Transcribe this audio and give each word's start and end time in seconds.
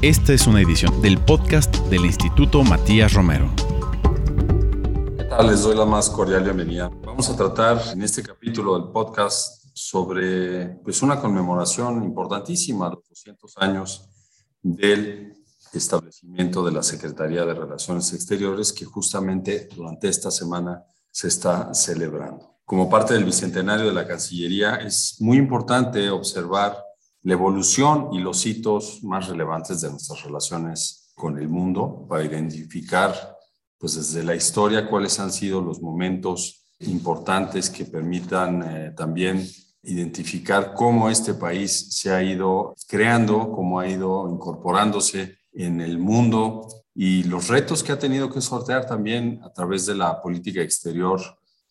Esta 0.00 0.32
es 0.32 0.46
una 0.46 0.60
edición 0.60 1.02
del 1.02 1.18
podcast 1.18 1.74
del 1.88 2.04
Instituto 2.04 2.62
Matías 2.62 3.14
Romero. 3.14 3.50
¿Qué 5.16 5.24
tal? 5.24 5.48
Les 5.48 5.60
doy 5.60 5.76
la 5.76 5.86
más 5.86 6.08
cordial 6.08 6.44
bienvenida. 6.44 6.88
Vamos 7.04 7.28
a 7.28 7.34
tratar 7.34 7.82
en 7.92 8.02
este 8.02 8.22
capítulo 8.22 8.78
del 8.78 8.92
podcast 8.92 9.64
sobre 9.74 10.66
pues, 10.84 11.02
una 11.02 11.20
conmemoración 11.20 12.04
importantísima, 12.04 12.90
los 12.90 13.08
200 13.08 13.58
años 13.58 14.08
del 14.62 15.34
establecimiento 15.72 16.64
de 16.64 16.70
la 16.70 16.84
Secretaría 16.84 17.44
de 17.44 17.54
Relaciones 17.54 18.12
Exteriores, 18.12 18.72
que 18.72 18.84
justamente 18.84 19.68
durante 19.74 20.08
esta 20.08 20.30
semana 20.30 20.84
se 21.10 21.26
está 21.26 21.74
celebrando. 21.74 22.60
Como 22.64 22.88
parte 22.88 23.14
del 23.14 23.24
bicentenario 23.24 23.86
de 23.86 23.94
la 23.94 24.06
Cancillería, 24.06 24.76
es 24.76 25.16
muy 25.18 25.38
importante 25.38 26.08
observar 26.08 26.84
la 27.28 27.34
evolución 27.34 28.08
y 28.12 28.20
los 28.20 28.46
hitos 28.46 29.04
más 29.04 29.28
relevantes 29.28 29.82
de 29.82 29.90
nuestras 29.90 30.22
relaciones 30.22 31.12
con 31.14 31.38
el 31.38 31.46
mundo 31.46 32.06
para 32.08 32.24
identificar, 32.24 33.36
pues 33.76 33.96
desde 33.96 34.24
la 34.24 34.34
historia, 34.34 34.88
cuáles 34.88 35.20
han 35.20 35.30
sido 35.30 35.60
los 35.60 35.82
momentos 35.82 36.64
importantes 36.80 37.68
que 37.68 37.84
permitan 37.84 38.62
eh, 38.62 38.94
también 38.96 39.46
identificar 39.82 40.72
cómo 40.72 41.10
este 41.10 41.34
país 41.34 41.88
se 41.90 42.10
ha 42.10 42.22
ido 42.22 42.74
creando, 42.88 43.52
cómo 43.52 43.78
ha 43.78 43.86
ido 43.86 44.26
incorporándose 44.30 45.36
en 45.52 45.82
el 45.82 45.98
mundo 45.98 46.66
y 46.94 47.24
los 47.24 47.48
retos 47.48 47.82
que 47.82 47.92
ha 47.92 47.98
tenido 47.98 48.30
que 48.30 48.40
sortear 48.40 48.86
también 48.86 49.38
a 49.44 49.52
través 49.52 49.84
de 49.84 49.94
la 49.94 50.22
política 50.22 50.62
exterior 50.62 51.20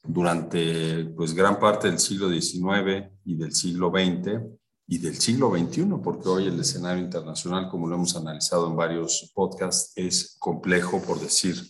durante 0.03 1.05
pues 1.15 1.33
gran 1.33 1.59
parte 1.59 1.87
del 1.87 1.97
siglo 1.97 2.29
XIX 2.29 3.09
y 3.25 3.35
del 3.35 3.55
siglo 3.55 3.89
XX 3.89 4.66
y 4.87 4.99
del 4.99 5.17
siglo 5.17 5.51
XXI, 5.51 5.85
porque 6.01 6.29
hoy 6.29 6.47
el 6.47 6.59
escenario 6.59 7.03
internacional, 7.03 7.67
como 7.69 7.87
lo 7.87 7.95
hemos 7.95 8.15
analizado 8.15 8.67
en 8.67 8.75
varios 8.77 9.31
podcasts, 9.35 9.91
es 9.95 10.37
complejo, 10.39 11.01
por 11.01 11.19
decir 11.19 11.61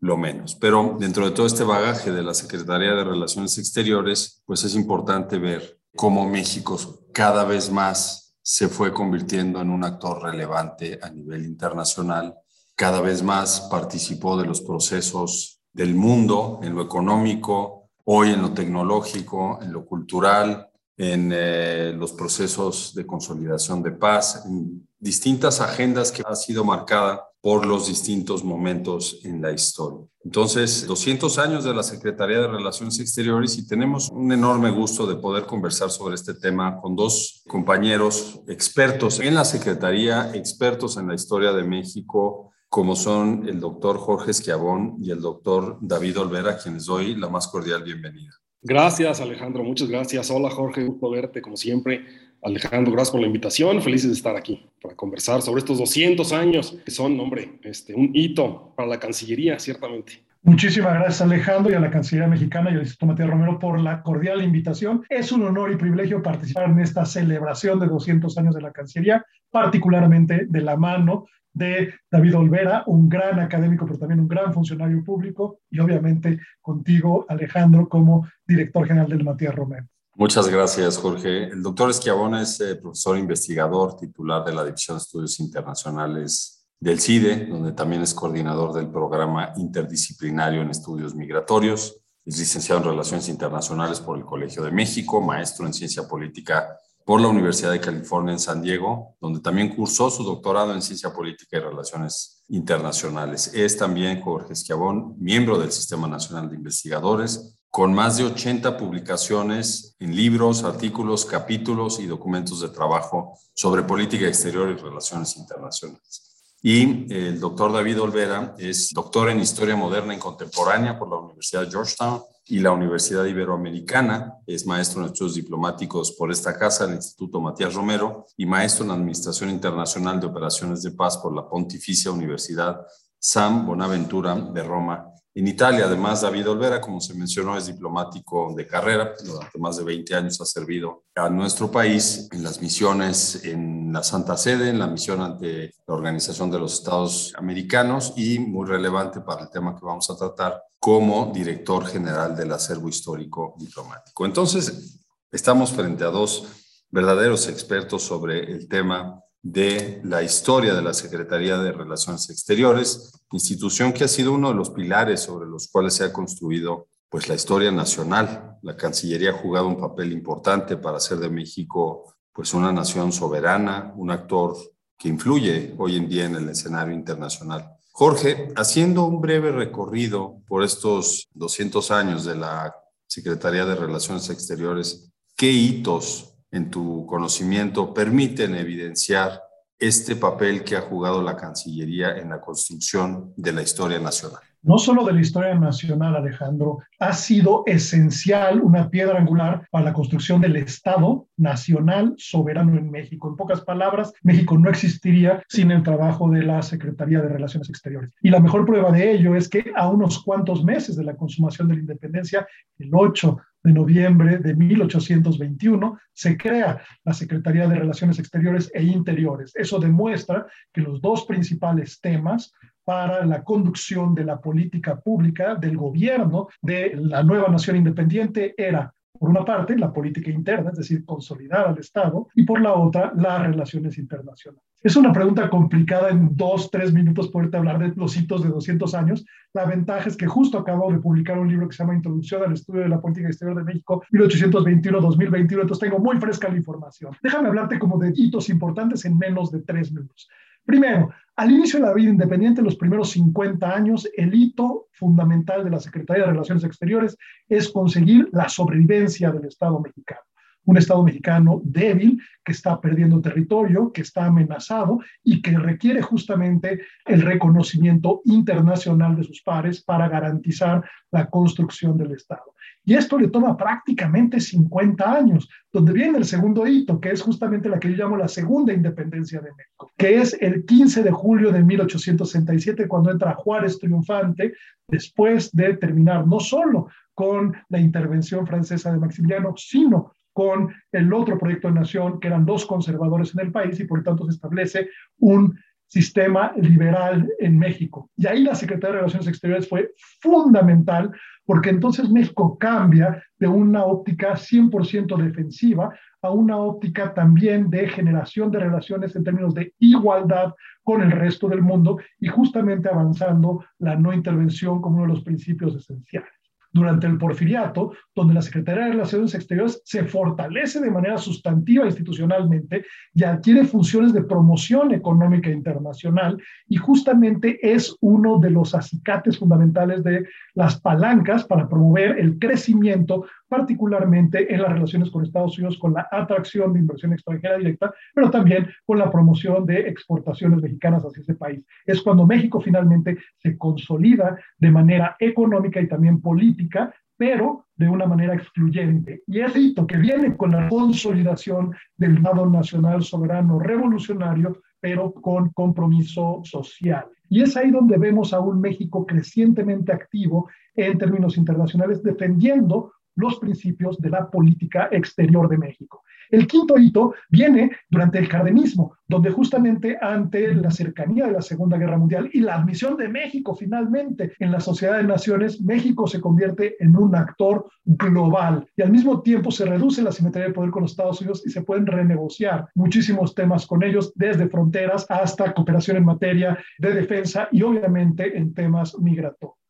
lo 0.00 0.18
menos. 0.18 0.54
Pero 0.54 0.96
dentro 1.00 1.24
de 1.24 1.30
todo 1.30 1.46
este 1.46 1.64
bagaje 1.64 2.12
de 2.12 2.22
la 2.22 2.34
Secretaría 2.34 2.94
de 2.94 3.04
Relaciones 3.04 3.56
Exteriores, 3.56 4.42
pues 4.44 4.62
es 4.64 4.74
importante 4.74 5.38
ver 5.38 5.80
cómo 5.96 6.28
México 6.28 6.78
cada 7.12 7.44
vez 7.44 7.70
más 7.70 8.36
se 8.42 8.68
fue 8.68 8.92
convirtiendo 8.92 9.60
en 9.60 9.70
un 9.70 9.82
actor 9.82 10.22
relevante 10.22 10.98
a 11.02 11.08
nivel 11.08 11.46
internacional, 11.46 12.34
cada 12.76 13.00
vez 13.00 13.22
más 13.22 13.62
participó 13.70 14.36
de 14.36 14.46
los 14.46 14.60
procesos 14.60 15.60
del 15.72 15.94
mundo 15.94 16.60
en 16.62 16.74
lo 16.74 16.82
económico, 16.82 17.88
hoy 18.04 18.32
en 18.32 18.42
lo 18.42 18.52
tecnológico, 18.52 19.58
en 19.62 19.72
lo 19.72 19.84
cultural, 19.86 20.70
en 20.96 21.30
eh, 21.34 21.92
los 21.96 22.12
procesos 22.12 22.94
de 22.94 23.06
consolidación 23.06 23.82
de 23.82 23.92
paz, 23.92 24.44
en 24.46 24.88
distintas 24.98 25.60
agendas 25.60 26.10
que 26.10 26.22
han 26.26 26.36
sido 26.36 26.64
marcadas 26.64 27.20
por 27.40 27.64
los 27.64 27.86
distintos 27.86 28.42
momentos 28.42 29.20
en 29.22 29.40
la 29.40 29.52
historia. 29.52 30.04
Entonces, 30.24 30.84
200 30.86 31.38
años 31.38 31.62
de 31.62 31.74
la 31.74 31.84
Secretaría 31.84 32.40
de 32.40 32.48
Relaciones 32.48 32.98
Exteriores 32.98 33.56
y 33.58 33.68
tenemos 33.68 34.08
un 34.10 34.32
enorme 34.32 34.70
gusto 34.70 35.06
de 35.06 35.14
poder 35.14 35.46
conversar 35.46 35.90
sobre 35.90 36.16
este 36.16 36.34
tema 36.34 36.80
con 36.80 36.96
dos 36.96 37.44
compañeros 37.46 38.40
expertos 38.48 39.20
en 39.20 39.36
la 39.36 39.44
Secretaría, 39.44 40.34
expertos 40.34 40.96
en 40.96 41.06
la 41.06 41.14
historia 41.14 41.52
de 41.52 41.62
México, 41.62 42.50
como 42.68 42.96
son 42.96 43.48
el 43.48 43.60
doctor 43.60 43.98
Jorge 43.98 44.32
Esquiabón 44.32 44.96
y 45.00 45.12
el 45.12 45.20
doctor 45.20 45.78
David 45.80 46.18
Olvera, 46.18 46.58
quienes 46.58 46.86
doy 46.86 47.14
la 47.14 47.28
más 47.28 47.46
cordial 47.46 47.84
bienvenida. 47.84 48.32
Gracias, 48.62 49.20
Alejandro. 49.20 49.62
Muchas 49.62 49.88
gracias. 49.88 50.30
Hola, 50.30 50.50
Jorge. 50.50 50.84
Gusto 50.84 51.10
verte, 51.10 51.40
como 51.40 51.56
siempre. 51.56 52.04
Alejandro, 52.42 52.92
gracias 52.92 53.12
por 53.12 53.20
la 53.20 53.26
invitación. 53.26 53.82
Felices 53.82 54.10
de 54.10 54.16
estar 54.16 54.36
aquí 54.36 54.68
para 54.80 54.94
conversar 54.94 55.42
sobre 55.42 55.60
estos 55.60 55.78
200 55.78 56.32
años 56.32 56.78
que 56.84 56.90
son, 56.90 57.18
hombre, 57.18 57.58
este, 57.64 57.94
un 57.94 58.10
hito 58.14 58.72
para 58.76 58.88
la 58.88 59.00
Cancillería, 59.00 59.58
ciertamente. 59.58 60.26
Muchísimas 60.42 60.94
gracias 60.94 61.22
Alejandro 61.22 61.72
y 61.72 61.74
a 61.74 61.80
la 61.80 61.90
Cancillería 61.90 62.28
Mexicana 62.28 62.70
y 62.70 62.74
al 62.74 62.82
Instituto 62.82 63.06
Matías 63.06 63.28
Romero 63.28 63.58
por 63.58 63.80
la 63.80 64.00
cordial 64.00 64.44
invitación. 64.44 65.04
Es 65.08 65.32
un 65.32 65.42
honor 65.42 65.72
y 65.72 65.76
privilegio 65.76 66.22
participar 66.22 66.70
en 66.70 66.78
esta 66.78 67.04
celebración 67.04 67.80
de 67.80 67.88
200 67.88 68.38
años 68.38 68.54
de 68.54 68.60
la 68.60 68.70
Cancillería, 68.70 69.24
particularmente 69.50 70.46
de 70.46 70.60
la 70.60 70.76
mano 70.76 71.26
de 71.56 71.94
David 72.10 72.36
Olvera, 72.36 72.84
un 72.86 73.08
gran 73.08 73.40
académico, 73.40 73.86
pero 73.86 73.98
también 73.98 74.20
un 74.20 74.28
gran 74.28 74.52
funcionario 74.52 75.02
público, 75.02 75.60
y 75.70 75.78
obviamente 75.78 76.38
contigo, 76.60 77.24
Alejandro, 77.28 77.88
como 77.88 78.28
director 78.46 78.86
general 78.86 79.08
del 79.08 79.24
Matías 79.24 79.54
Romero. 79.54 79.86
Muchas 80.14 80.48
gracias, 80.48 80.98
Jorge. 80.98 81.44
El 81.44 81.62
doctor 81.62 81.90
Esquiabón 81.90 82.34
es 82.34 82.60
eh, 82.60 82.76
profesor 82.76 83.16
investigador 83.16 83.96
titular 83.96 84.44
de 84.44 84.54
la 84.54 84.64
División 84.64 84.98
de 84.98 85.02
Estudios 85.02 85.40
Internacionales 85.40 86.66
del 86.78 87.00
CIDE, 87.00 87.46
donde 87.46 87.72
también 87.72 88.02
es 88.02 88.12
coordinador 88.12 88.74
del 88.74 88.90
programa 88.90 89.54
interdisciplinario 89.56 90.60
en 90.60 90.70
estudios 90.70 91.14
migratorios. 91.14 92.02
Es 92.24 92.38
licenciado 92.38 92.82
en 92.82 92.88
Relaciones 92.88 93.30
Internacionales 93.30 94.00
por 94.00 94.18
el 94.18 94.24
Colegio 94.24 94.62
de 94.62 94.72
México, 94.72 95.22
maestro 95.22 95.64
en 95.66 95.72
Ciencia 95.72 96.06
Política 96.06 96.76
por 97.06 97.20
la 97.20 97.28
Universidad 97.28 97.70
de 97.70 97.80
California 97.80 98.32
en 98.32 98.40
San 98.40 98.60
Diego, 98.60 99.14
donde 99.20 99.38
también 99.38 99.76
cursó 99.76 100.10
su 100.10 100.24
doctorado 100.24 100.74
en 100.74 100.82
Ciencia 100.82 101.12
Política 101.12 101.56
y 101.56 101.60
Relaciones 101.60 102.42
Internacionales. 102.48 103.52
Es 103.54 103.76
también 103.76 104.20
Jorge 104.20 104.54
Esquiabón, 104.54 105.14
miembro 105.16 105.56
del 105.56 105.70
Sistema 105.70 106.08
Nacional 106.08 106.50
de 106.50 106.56
Investigadores, 106.56 107.60
con 107.70 107.94
más 107.94 108.16
de 108.16 108.24
80 108.24 108.76
publicaciones 108.76 109.94
en 110.00 110.16
libros, 110.16 110.64
artículos, 110.64 111.24
capítulos 111.24 112.00
y 112.00 112.06
documentos 112.06 112.60
de 112.60 112.70
trabajo 112.70 113.38
sobre 113.54 113.84
política 113.84 114.26
exterior 114.26 114.68
y 114.68 114.82
relaciones 114.82 115.36
internacionales. 115.36 116.56
Y 116.60 117.14
el 117.14 117.38
doctor 117.38 117.72
David 117.72 118.00
Olvera 118.00 118.56
es 118.58 118.90
doctor 118.92 119.30
en 119.30 119.38
Historia 119.38 119.76
Moderna 119.76 120.12
y 120.12 120.18
Contemporánea 120.18 120.98
por 120.98 121.08
la 121.08 121.18
Universidad 121.18 121.62
de 121.62 121.70
Georgetown 121.70 122.22
y 122.48 122.60
la 122.60 122.72
Universidad 122.72 123.24
Iberoamericana. 123.24 124.34
Es 124.46 124.66
maestro 124.66 125.00
en 125.00 125.06
estudios 125.06 125.34
diplomáticos 125.34 126.12
por 126.12 126.30
esta 126.30 126.56
casa, 126.56 126.84
el 126.84 126.94
Instituto 126.94 127.40
Matías 127.40 127.74
Romero, 127.74 128.26
y 128.36 128.46
maestro 128.46 128.84
en 128.84 128.92
Administración 128.92 129.50
Internacional 129.50 130.20
de 130.20 130.26
Operaciones 130.26 130.82
de 130.82 130.92
Paz 130.92 131.18
por 131.18 131.34
la 131.34 131.48
Pontificia 131.48 132.10
Universidad 132.10 132.80
San 133.18 133.66
Bonaventura 133.66 134.34
de 134.34 134.62
Roma 134.62 135.12
en 135.38 135.48
Italia, 135.48 135.84
además, 135.84 136.22
David 136.22 136.48
Olvera, 136.48 136.80
como 136.80 136.98
se 136.98 137.12
mencionó, 137.12 137.58
es 137.58 137.66
diplomático 137.66 138.54
de 138.56 138.66
carrera. 138.66 139.12
Durante 139.22 139.58
más 139.58 139.76
de 139.76 139.84
20 139.84 140.14
años 140.14 140.40
ha 140.40 140.46
servido 140.46 141.04
a 141.14 141.28
nuestro 141.28 141.70
país 141.70 142.26
en 142.32 142.42
las 142.42 142.62
misiones 142.62 143.44
en 143.44 143.92
la 143.92 144.02
Santa 144.02 144.38
Sede, 144.38 144.70
en 144.70 144.78
la 144.78 144.86
misión 144.86 145.20
ante 145.20 145.74
la 145.86 145.94
Organización 145.94 146.50
de 146.50 146.58
los 146.58 146.72
Estados 146.72 147.34
Americanos 147.36 148.14
y 148.16 148.38
muy 148.38 148.66
relevante 148.66 149.20
para 149.20 149.42
el 149.42 149.50
tema 149.50 149.76
que 149.76 149.84
vamos 149.84 150.08
a 150.08 150.16
tratar 150.16 150.62
como 150.78 151.30
director 151.34 151.84
general 151.84 152.34
del 152.34 152.52
acervo 152.52 152.88
histórico 152.88 153.56
diplomático. 153.58 154.24
Entonces, 154.24 155.00
estamos 155.30 155.70
frente 155.70 156.02
a 156.04 156.08
dos 156.08 156.46
verdaderos 156.88 157.46
expertos 157.48 158.02
sobre 158.02 158.40
el 158.50 158.68
tema 158.68 159.20
de 159.52 160.00
la 160.02 160.24
historia 160.24 160.74
de 160.74 160.82
la 160.82 160.92
Secretaría 160.92 161.56
de 161.58 161.70
Relaciones 161.70 162.28
Exteriores, 162.30 163.12
institución 163.30 163.92
que 163.92 164.02
ha 164.02 164.08
sido 164.08 164.32
uno 164.32 164.48
de 164.48 164.56
los 164.56 164.70
pilares 164.70 165.20
sobre 165.20 165.48
los 165.48 165.68
cuales 165.68 165.94
se 165.94 166.04
ha 166.04 166.12
construido 166.12 166.88
pues 167.08 167.28
la 167.28 167.36
historia 167.36 167.70
nacional. 167.70 168.58
La 168.62 168.76
Cancillería 168.76 169.30
ha 169.30 169.38
jugado 169.38 169.68
un 169.68 169.78
papel 169.78 170.12
importante 170.12 170.76
para 170.76 170.96
hacer 170.96 171.18
de 171.18 171.30
México 171.30 172.12
pues 172.32 172.54
una 172.54 172.72
nación 172.72 173.12
soberana, 173.12 173.92
un 173.96 174.10
actor 174.10 174.56
que 174.98 175.08
influye 175.08 175.74
hoy 175.78 175.96
en 175.96 176.08
día 176.08 176.24
en 176.24 176.34
el 176.34 176.48
escenario 176.48 176.92
internacional. 176.92 177.70
Jorge, 177.92 178.48
haciendo 178.56 179.04
un 179.04 179.20
breve 179.20 179.52
recorrido 179.52 180.42
por 180.48 180.64
estos 180.64 181.28
200 181.34 181.90
años 181.92 182.24
de 182.24 182.34
la 182.34 182.74
Secretaría 183.06 183.64
de 183.64 183.76
Relaciones 183.76 184.28
Exteriores, 184.28 185.12
¿qué 185.36 185.52
hitos 185.52 186.35
en 186.56 186.70
tu 186.70 187.06
conocimiento 187.06 187.92
permiten 187.92 188.54
evidenciar 188.54 189.42
este 189.78 190.16
papel 190.16 190.64
que 190.64 190.76
ha 190.76 190.80
jugado 190.80 191.22
la 191.22 191.36
Cancillería 191.36 192.16
en 192.16 192.30
la 192.30 192.40
construcción 192.40 193.32
de 193.36 193.52
la 193.52 193.62
historia 193.62 193.98
nacional. 193.98 194.40
No 194.62 194.78
solo 194.78 195.04
de 195.04 195.12
la 195.12 195.20
historia 195.20 195.54
nacional, 195.54 196.16
Alejandro, 196.16 196.78
ha 196.98 197.12
sido 197.12 197.62
esencial, 197.66 198.60
una 198.60 198.90
piedra 198.90 199.16
angular 199.16 199.68
para 199.70 199.84
la 199.84 199.92
construcción 199.92 200.40
del 200.40 200.56
Estado 200.56 201.28
nacional 201.36 202.14
soberano 202.16 202.76
en 202.76 202.90
México. 202.90 203.28
En 203.28 203.36
pocas 203.36 203.60
palabras, 203.60 204.12
México 204.22 204.58
no 204.58 204.68
existiría 204.68 205.40
sin 205.48 205.70
el 205.70 205.84
trabajo 205.84 206.28
de 206.30 206.42
la 206.42 206.62
Secretaría 206.62 207.20
de 207.20 207.28
Relaciones 207.28 207.68
Exteriores. 207.68 208.12
Y 208.22 208.30
la 208.30 208.40
mejor 208.40 208.66
prueba 208.66 208.90
de 208.90 209.12
ello 209.12 209.36
es 209.36 209.48
que 209.48 209.72
a 209.76 209.88
unos 209.88 210.20
cuantos 210.24 210.64
meses 210.64 210.96
de 210.96 211.04
la 211.04 211.16
consumación 211.16 211.68
de 211.68 211.74
la 211.74 211.80
independencia, 211.80 212.44
el 212.80 212.90
8 212.92 213.36
de 213.66 213.72
noviembre 213.72 214.38
de 214.38 214.54
1821 214.54 215.98
se 216.12 216.36
crea 216.36 216.80
la 217.02 217.12
Secretaría 217.12 217.66
de 217.66 217.74
Relaciones 217.74 218.20
Exteriores 218.20 218.70
e 218.72 218.84
Interiores. 218.84 219.52
Eso 219.56 219.80
demuestra 219.80 220.46
que 220.72 220.82
los 220.82 221.00
dos 221.00 221.24
principales 221.26 222.00
temas 222.00 222.52
para 222.84 223.26
la 223.26 223.42
conducción 223.42 224.14
de 224.14 224.24
la 224.24 224.40
política 224.40 225.00
pública 225.00 225.56
del 225.56 225.76
gobierno 225.76 226.46
de 226.62 226.92
la 226.94 227.24
nueva 227.24 227.48
nación 227.48 227.74
independiente 227.76 228.54
era 228.56 228.94
por 229.18 229.30
una 229.30 229.44
parte, 229.44 229.76
la 229.76 229.92
política 229.92 230.30
interna, 230.30 230.70
es 230.70 230.78
decir, 230.78 231.04
consolidar 231.04 231.66
al 231.68 231.78
Estado, 231.78 232.28
y 232.34 232.44
por 232.44 232.60
la 232.60 232.74
otra, 232.74 233.12
las 233.16 233.42
relaciones 233.42 233.98
internacionales. 233.98 234.62
Es 234.82 234.94
una 234.94 235.12
pregunta 235.12 235.50
complicada 235.50 236.10
en 236.10 236.36
dos, 236.36 236.70
tres 236.70 236.92
minutos 236.92 237.28
poderte 237.28 237.56
hablar 237.56 237.78
de 237.78 237.92
los 237.96 238.16
hitos 238.16 238.42
de 238.42 238.50
200 238.50 238.94
años. 238.94 239.24
La 239.52 239.64
ventaja 239.64 240.08
es 240.08 240.16
que 240.16 240.26
justo 240.26 240.58
acabo 240.58 240.92
de 240.92 240.98
publicar 240.98 241.38
un 241.38 241.48
libro 241.48 241.66
que 241.68 241.74
se 241.74 241.82
llama 241.82 241.96
Introducción 241.96 242.42
al 242.44 242.52
Estudio 242.52 242.82
de 242.82 242.88
la 242.88 243.00
Política 243.00 243.26
Exterior 243.26 243.56
de 243.56 243.64
México, 243.64 244.04
1821-2021, 244.12 245.60
entonces 245.60 245.78
tengo 245.78 245.98
muy 245.98 246.18
fresca 246.18 246.48
la 246.48 246.56
información. 246.56 247.16
Déjame 247.22 247.48
hablarte 247.48 247.78
como 247.78 247.98
de 247.98 248.12
hitos 248.14 248.48
importantes 248.48 249.04
en 249.04 249.18
menos 249.18 249.50
de 249.50 249.62
tres 249.62 249.90
minutos. 249.92 250.28
Primero, 250.66 251.10
al 251.36 251.52
inicio 251.52 251.78
de 251.78 251.86
la 251.86 251.94
vida 251.94 252.10
independiente, 252.10 252.60
los 252.60 252.76
primeros 252.76 253.10
50 253.10 253.72
años, 253.72 254.08
el 254.16 254.34
hito 254.34 254.88
fundamental 254.90 255.62
de 255.62 255.70
la 255.70 255.78
Secretaría 255.78 256.24
de 256.24 256.32
Relaciones 256.32 256.64
Exteriores 256.64 257.16
es 257.48 257.70
conseguir 257.70 258.28
la 258.32 258.48
sobrevivencia 258.48 259.30
del 259.30 259.44
Estado 259.44 259.78
mexicano. 259.80 260.22
Un 260.64 260.78
Estado 260.78 261.04
mexicano 261.04 261.60
débil, 261.62 262.20
que 262.44 262.50
está 262.50 262.80
perdiendo 262.80 263.20
territorio, 263.20 263.92
que 263.92 264.00
está 264.00 264.26
amenazado 264.26 264.98
y 265.22 265.40
que 265.40 265.56
requiere 265.56 266.02
justamente 266.02 266.80
el 267.04 267.22
reconocimiento 267.22 268.22
internacional 268.24 269.14
de 269.14 269.22
sus 269.22 269.42
pares 269.42 269.84
para 269.84 270.08
garantizar 270.08 270.84
la 271.12 271.30
construcción 271.30 271.96
del 271.96 272.12
Estado. 272.12 272.55
Y 272.88 272.94
esto 272.94 273.18
le 273.18 273.28
toma 273.28 273.56
prácticamente 273.56 274.38
50 274.38 275.12
años, 275.12 275.48
donde 275.72 275.92
viene 275.92 276.18
el 276.18 276.24
segundo 276.24 276.64
hito, 276.68 277.00
que 277.00 277.10
es 277.10 277.20
justamente 277.20 277.68
la 277.68 277.80
que 277.80 277.90
yo 277.90 277.96
llamo 277.96 278.16
la 278.16 278.28
segunda 278.28 278.72
independencia 278.72 279.40
de 279.40 279.50
México, 279.50 279.90
que 279.96 280.18
es 280.18 280.40
el 280.40 280.64
15 280.64 281.02
de 281.02 281.10
julio 281.10 281.50
de 281.50 281.64
1867, 281.64 282.86
cuando 282.86 283.10
entra 283.10 283.34
Juárez 283.34 283.80
triunfante, 283.80 284.54
después 284.86 285.50
de 285.50 285.74
terminar 285.74 286.28
no 286.28 286.38
solo 286.38 286.88
con 287.12 287.56
la 287.70 287.80
intervención 287.80 288.46
francesa 288.46 288.92
de 288.92 288.98
Maximiliano, 288.98 289.54
sino 289.56 290.12
con 290.32 290.72
el 290.92 291.12
otro 291.12 291.38
proyecto 291.38 291.66
de 291.66 291.74
nación, 291.74 292.20
que 292.20 292.28
eran 292.28 292.46
dos 292.46 292.66
conservadores 292.66 293.34
en 293.34 293.46
el 293.46 293.50
país, 293.50 293.80
y 293.80 293.84
por 293.84 294.04
tanto 294.04 294.26
se 294.26 294.32
establece 294.32 294.90
un 295.18 295.58
sistema 295.86 296.52
liberal 296.56 297.28
en 297.38 297.58
México. 297.58 298.10
Y 298.16 298.26
ahí 298.26 298.42
la 298.42 298.54
Secretaría 298.54 298.94
de 298.94 299.00
Relaciones 299.00 299.28
Exteriores 299.28 299.68
fue 299.68 299.92
fundamental 300.20 301.10
porque 301.44 301.70
entonces 301.70 302.10
México 302.10 302.58
cambia 302.58 303.22
de 303.38 303.46
una 303.46 303.84
óptica 303.84 304.34
100% 304.34 305.16
defensiva 305.16 305.94
a 306.22 306.30
una 306.30 306.56
óptica 306.56 307.14
también 307.14 307.70
de 307.70 307.88
generación 307.88 308.50
de 308.50 308.58
relaciones 308.58 309.14
en 309.14 309.22
términos 309.22 309.54
de 309.54 309.72
igualdad 309.78 310.52
con 310.82 311.02
el 311.02 311.12
resto 311.12 311.48
del 311.48 311.62
mundo 311.62 311.98
y 312.18 312.26
justamente 312.26 312.88
avanzando 312.88 313.64
la 313.78 313.94
no 313.94 314.12
intervención 314.12 314.82
como 314.82 314.96
uno 314.96 315.06
de 315.06 315.14
los 315.14 315.24
principios 315.24 315.76
esenciales 315.76 316.45
durante 316.76 317.06
el 317.06 317.18
porfiriato, 317.18 317.92
donde 318.14 318.34
la 318.34 318.42
Secretaría 318.42 318.84
de 318.84 318.92
Relaciones 318.92 319.34
Exteriores 319.34 319.82
se 319.84 320.04
fortalece 320.04 320.80
de 320.80 320.90
manera 320.90 321.18
sustantiva 321.18 321.86
institucionalmente 321.86 322.84
y 323.14 323.24
adquiere 323.24 323.64
funciones 323.64 324.12
de 324.12 324.24
promoción 324.24 324.92
económica 324.92 325.50
internacional 325.50 326.40
y 326.68 326.76
justamente 326.76 327.58
es 327.62 327.96
uno 328.00 328.38
de 328.38 328.50
los 328.50 328.74
acicates 328.74 329.38
fundamentales 329.38 330.04
de 330.04 330.26
las 330.54 330.80
palancas 330.80 331.44
para 331.44 331.68
promover 331.68 332.18
el 332.18 332.38
crecimiento, 332.38 333.26
particularmente 333.48 334.52
en 334.52 334.62
las 334.62 334.72
relaciones 334.72 335.10
con 335.10 335.22
Estados 335.22 335.58
Unidos, 335.58 335.78
con 335.78 335.94
la 335.94 336.08
atracción 336.10 336.72
de 336.72 336.80
inversión 336.80 337.12
extranjera 337.12 337.58
directa, 337.58 337.92
pero 338.14 338.30
también 338.30 338.68
con 338.84 338.98
la 338.98 339.10
promoción 339.10 339.66
de 339.66 339.80
exportaciones 339.88 340.62
mexicanas 340.62 341.04
hacia 341.04 341.22
ese 341.22 341.34
país. 341.34 341.64
Es 341.84 342.02
cuando 342.02 342.26
México 342.26 342.60
finalmente 342.60 343.18
se 343.38 343.56
consolida 343.56 344.38
de 344.58 344.70
manera 344.70 345.16
económica 345.18 345.80
y 345.80 345.88
también 345.88 346.20
política 346.20 346.92
pero 347.16 347.66
de 347.76 347.88
una 347.88 348.06
manera 348.06 348.34
excluyente. 348.34 349.22
Y 349.26 349.40
es 349.40 349.56
hito 349.56 349.86
que 349.86 349.96
viene 349.96 350.36
con 350.36 350.52
la 350.52 350.68
consolidación 350.68 351.74
del 351.96 352.22
lado 352.22 352.46
nacional 352.46 353.02
soberano 353.02 353.58
revolucionario, 353.58 354.60
pero 354.80 355.12
con 355.12 355.50
compromiso 355.50 356.40
social. 356.44 357.06
Y 357.28 357.42
es 357.42 357.56
ahí 357.56 357.70
donde 357.70 357.98
vemos 357.98 358.32
a 358.32 358.40
un 358.40 358.60
México 358.60 359.04
crecientemente 359.06 359.92
activo 359.92 360.48
en 360.74 360.98
términos 360.98 361.36
internacionales, 361.36 362.02
defendiendo 362.02 362.92
los 363.16 363.38
principios 363.38 363.98
de 363.98 364.10
la 364.10 364.30
política 364.30 364.88
exterior 364.90 365.48
de 365.48 365.58
México. 365.58 366.02
El 366.30 366.46
quinto 366.46 366.76
hito 366.78 367.14
viene 367.28 367.70
durante 367.88 368.18
el 368.18 368.28
cardenismo, 368.28 368.94
donde 369.06 369.30
justamente 369.30 369.96
ante 370.00 370.54
la 370.54 370.70
cercanía 370.70 371.26
de 371.26 371.32
la 371.32 371.42
Segunda 371.42 371.78
Guerra 371.78 371.98
Mundial 371.98 372.28
y 372.32 372.40
la 372.40 372.56
admisión 372.56 372.96
de 372.96 373.08
México 373.08 373.54
finalmente 373.54 374.32
en 374.40 374.50
la 374.50 374.60
Sociedad 374.60 374.96
de 374.96 375.04
Naciones, 375.04 375.60
México 375.60 376.06
se 376.06 376.20
convierte 376.20 376.76
en 376.82 376.96
un 376.96 377.14
actor 377.14 377.68
global 377.84 378.66
y 378.76 378.82
al 378.82 378.90
mismo 378.90 379.22
tiempo 379.22 379.50
se 379.50 379.66
reduce 379.66 380.02
la 380.02 380.12
simetría 380.12 380.46
de 380.46 380.52
poder 380.52 380.70
con 380.70 380.82
los 380.82 380.92
Estados 380.92 381.20
Unidos 381.20 381.42
y 381.46 381.50
se 381.50 381.62
pueden 381.62 381.86
renegociar 381.86 382.68
muchísimos 382.74 383.34
temas 383.34 383.66
con 383.66 383.82
ellos, 383.82 384.12
desde 384.16 384.48
fronteras 384.48 385.06
hasta 385.08 385.54
cooperación 385.54 385.98
en 385.98 386.04
materia 386.04 386.58
de 386.78 386.92
defensa 386.92 387.48
y 387.52 387.62
obviamente 387.62 388.36
en 388.36 388.52
temas 388.52 388.98
migratorios. 388.98 389.65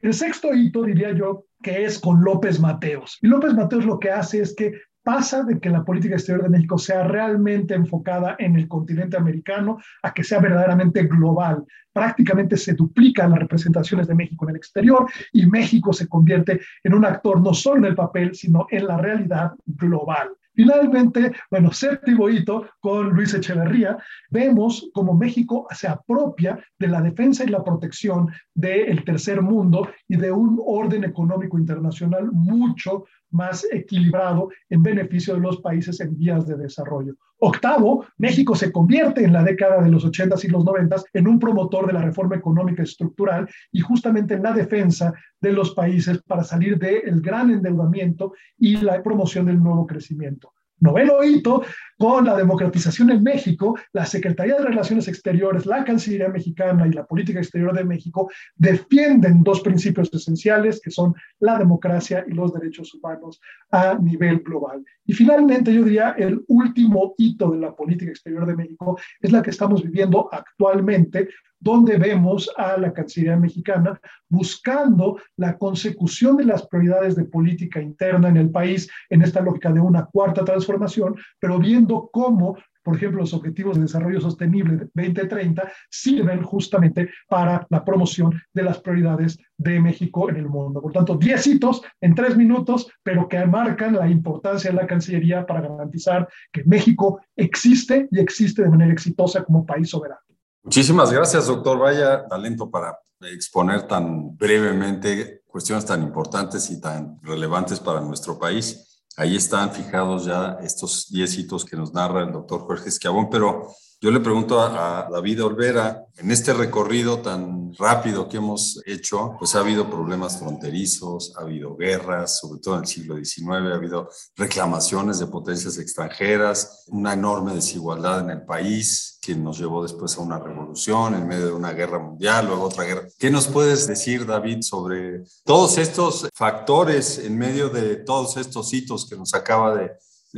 El 0.00 0.14
sexto 0.14 0.54
hito, 0.54 0.82
diría 0.82 1.12
yo, 1.12 1.46
que 1.62 1.84
es 1.84 1.98
con 1.98 2.22
López 2.22 2.60
Mateos. 2.60 3.18
Y 3.22 3.28
López 3.28 3.54
Mateos 3.54 3.84
lo 3.84 3.98
que 3.98 4.10
hace 4.10 4.40
es 4.40 4.54
que 4.54 4.72
pasa 5.02 5.44
de 5.44 5.60
que 5.60 5.70
la 5.70 5.84
política 5.84 6.16
exterior 6.16 6.42
de 6.42 6.50
México 6.50 6.76
sea 6.78 7.04
realmente 7.04 7.74
enfocada 7.74 8.34
en 8.40 8.56
el 8.56 8.66
continente 8.66 9.16
americano 9.16 9.78
a 10.02 10.12
que 10.12 10.24
sea 10.24 10.40
verdaderamente 10.40 11.04
global. 11.04 11.64
Prácticamente 11.92 12.56
se 12.56 12.74
duplican 12.74 13.30
las 13.30 13.38
representaciones 13.38 14.08
de 14.08 14.16
México 14.16 14.44
en 14.44 14.50
el 14.50 14.56
exterior 14.56 15.06
y 15.32 15.46
México 15.46 15.92
se 15.92 16.08
convierte 16.08 16.60
en 16.82 16.94
un 16.94 17.04
actor 17.04 17.40
no 17.40 17.54
solo 17.54 17.78
en 17.78 17.84
el 17.84 17.94
papel, 17.94 18.34
sino 18.34 18.66
en 18.68 18.86
la 18.86 18.96
realidad 18.96 19.52
global. 19.64 20.30
Finalmente, 20.56 21.32
bueno, 21.50 21.70
séptimo 21.70 22.30
hito 22.30 22.66
con 22.80 23.10
Luis 23.10 23.34
Echeverría, 23.34 23.98
vemos 24.30 24.88
como 24.94 25.12
México 25.12 25.66
se 25.70 25.86
apropia 25.86 26.58
de 26.78 26.88
la 26.88 27.02
defensa 27.02 27.44
y 27.44 27.48
la 27.48 27.62
protección 27.62 28.28
del 28.54 29.04
tercer 29.04 29.42
mundo 29.42 29.86
y 30.08 30.16
de 30.16 30.32
un 30.32 30.58
orden 30.64 31.04
económico 31.04 31.58
internacional 31.58 32.32
mucho 32.32 33.04
más 33.36 33.66
equilibrado 33.70 34.48
en 34.70 34.82
beneficio 34.82 35.34
de 35.34 35.40
los 35.40 35.60
países 35.60 36.00
en 36.00 36.16
vías 36.16 36.46
de 36.46 36.56
desarrollo. 36.56 37.14
Octavo, 37.38 38.06
México 38.16 38.54
se 38.54 38.72
convierte 38.72 39.22
en 39.22 39.32
la 39.32 39.44
década 39.44 39.82
de 39.82 39.90
los 39.90 40.04
80 40.04 40.36
y 40.42 40.48
los 40.48 40.64
90 40.64 40.96
en 41.12 41.28
un 41.28 41.38
promotor 41.38 41.86
de 41.86 41.92
la 41.92 42.02
reforma 42.02 42.36
económica 42.36 42.82
estructural 42.82 43.48
y 43.70 43.80
justamente 43.80 44.34
en 44.34 44.42
la 44.42 44.52
defensa 44.52 45.12
de 45.40 45.52
los 45.52 45.74
países 45.74 46.22
para 46.22 46.44
salir 46.44 46.78
del 46.78 47.20
gran 47.20 47.50
endeudamiento 47.50 48.32
y 48.58 48.78
la 48.78 49.02
promoción 49.02 49.46
del 49.46 49.62
nuevo 49.62 49.86
crecimiento. 49.86 50.54
Noveno 50.80 51.24
hito, 51.24 51.62
con 51.98 52.26
la 52.26 52.36
democratización 52.36 53.10
en 53.10 53.22
México, 53.22 53.78
la 53.92 54.04
Secretaría 54.04 54.56
de 54.56 54.64
Relaciones 54.64 55.08
Exteriores, 55.08 55.64
la 55.64 55.84
Cancillería 55.84 56.28
Mexicana 56.28 56.86
y 56.86 56.92
la 56.92 57.06
Política 57.06 57.38
Exterior 57.38 57.74
de 57.74 57.84
México 57.84 58.30
defienden 58.54 59.42
dos 59.42 59.62
principios 59.62 60.12
esenciales 60.12 60.80
que 60.82 60.90
son 60.90 61.14
la 61.40 61.58
democracia 61.58 62.24
y 62.28 62.32
los 62.34 62.52
derechos 62.52 62.92
humanos 62.94 63.40
a 63.70 63.94
nivel 63.94 64.40
global. 64.40 64.84
Y 65.06 65.14
finalmente, 65.14 65.72
yo 65.72 65.84
diría, 65.84 66.10
el 66.18 66.44
último 66.48 67.14
hito 67.16 67.50
de 67.50 67.58
la 67.58 67.74
política 67.74 68.10
exterior 68.10 68.44
de 68.44 68.56
México 68.56 68.98
es 69.20 69.32
la 69.32 69.42
que 69.42 69.50
estamos 69.50 69.82
viviendo 69.82 70.28
actualmente 70.32 71.28
donde 71.58 71.96
vemos 71.96 72.50
a 72.56 72.76
la 72.76 72.92
Cancillería 72.92 73.36
mexicana 73.36 74.00
buscando 74.28 75.18
la 75.36 75.56
consecución 75.56 76.36
de 76.36 76.44
las 76.44 76.66
prioridades 76.66 77.16
de 77.16 77.24
política 77.24 77.80
interna 77.80 78.28
en 78.28 78.36
el 78.36 78.50
país 78.50 78.88
en 79.10 79.22
esta 79.22 79.40
lógica 79.40 79.72
de 79.72 79.80
una 79.80 80.06
cuarta 80.06 80.44
transformación, 80.44 81.16
pero 81.38 81.58
viendo 81.58 82.08
cómo 82.12 82.56
por 82.86 82.94
ejemplo, 82.94 83.18
los 83.18 83.34
Objetivos 83.34 83.74
de 83.74 83.82
Desarrollo 83.82 84.20
Sostenible 84.20 84.88
2030 84.94 85.72
sirven 85.90 86.40
justamente 86.44 87.10
para 87.28 87.66
la 87.68 87.84
promoción 87.84 88.40
de 88.54 88.62
las 88.62 88.78
prioridades 88.78 89.36
de 89.58 89.80
México 89.80 90.30
en 90.30 90.36
el 90.36 90.48
mundo. 90.48 90.80
Por 90.80 90.92
tanto, 90.92 91.16
10 91.16 91.48
hitos 91.48 91.82
en 92.00 92.14
tres 92.14 92.36
minutos, 92.36 92.88
pero 93.02 93.28
que 93.28 93.44
marcan 93.44 93.96
la 93.96 94.08
importancia 94.08 94.70
de 94.70 94.76
la 94.76 94.86
Cancillería 94.86 95.44
para 95.44 95.62
garantizar 95.62 96.28
que 96.52 96.62
México 96.62 97.20
existe 97.34 98.06
y 98.12 98.20
existe 98.20 98.62
de 98.62 98.70
manera 98.70 98.92
exitosa 98.92 99.42
como 99.42 99.66
país 99.66 99.90
soberano. 99.90 100.20
Muchísimas 100.66 101.12
gracias, 101.12 101.46
doctor. 101.46 101.78
Vaya 101.78 102.26
talento 102.26 102.68
para 102.68 102.98
exponer 103.20 103.86
tan 103.86 104.36
brevemente 104.36 105.44
cuestiones 105.46 105.86
tan 105.86 106.02
importantes 106.02 106.68
y 106.72 106.80
tan 106.80 107.20
relevantes 107.22 107.78
para 107.78 108.00
nuestro 108.00 108.36
país. 108.36 109.00
Ahí 109.16 109.36
están 109.36 109.70
fijados 109.70 110.24
ya 110.24 110.58
estos 110.60 111.06
10 111.10 111.38
hitos 111.38 111.64
que 111.64 111.76
nos 111.76 111.94
narra 111.94 112.24
el 112.24 112.32
doctor 112.32 112.62
Jorge 112.62 112.88
Esquiabón, 112.88 113.30
pero 113.30 113.68
Yo 114.00 114.10
le 114.10 114.18
pregunto 114.18 114.60
a, 114.60 115.08
David 115.08 115.44
Olvera, 115.44 116.04
en 116.16 116.32
este 116.32 116.52
recorrido 116.52 117.20
tan 117.20 117.55
rápido 117.78 118.28
que 118.28 118.36
hemos 118.38 118.80
hecho, 118.86 119.34
pues 119.38 119.54
ha 119.54 119.60
habido 119.60 119.88
problemas 119.88 120.38
fronterizos, 120.38 121.34
ha 121.36 121.42
habido 121.42 121.76
guerras, 121.76 122.38
sobre 122.38 122.60
todo 122.60 122.74
en 122.74 122.80
el 122.82 122.86
siglo 122.86 123.16
XIX, 123.16 123.48
ha 123.48 123.74
habido 123.74 124.08
reclamaciones 124.36 125.18
de 125.18 125.26
potencias 125.26 125.78
extranjeras, 125.78 126.84
una 126.88 127.12
enorme 127.12 127.54
desigualdad 127.54 128.20
en 128.20 128.30
el 128.30 128.44
país 128.44 129.18
que 129.20 129.34
nos 129.34 129.58
llevó 129.58 129.82
después 129.82 130.16
a 130.16 130.20
una 130.20 130.38
revolución 130.38 131.14
en 131.14 131.26
medio 131.26 131.46
de 131.46 131.52
una 131.52 131.72
guerra 131.72 131.98
mundial, 131.98 132.46
luego 132.46 132.64
otra 132.64 132.84
guerra. 132.84 133.08
¿Qué 133.18 133.30
nos 133.30 133.48
puedes 133.48 133.86
decir, 133.86 134.24
David, 134.24 134.58
sobre 134.62 135.24
todos 135.44 135.78
estos 135.78 136.28
factores 136.32 137.18
en 137.18 137.36
medio 137.36 137.68
de 137.68 137.96
todos 137.96 138.36
estos 138.36 138.72
hitos 138.72 139.08
que 139.08 139.16
nos 139.16 139.34
acaba 139.34 139.74
de, 139.74 139.90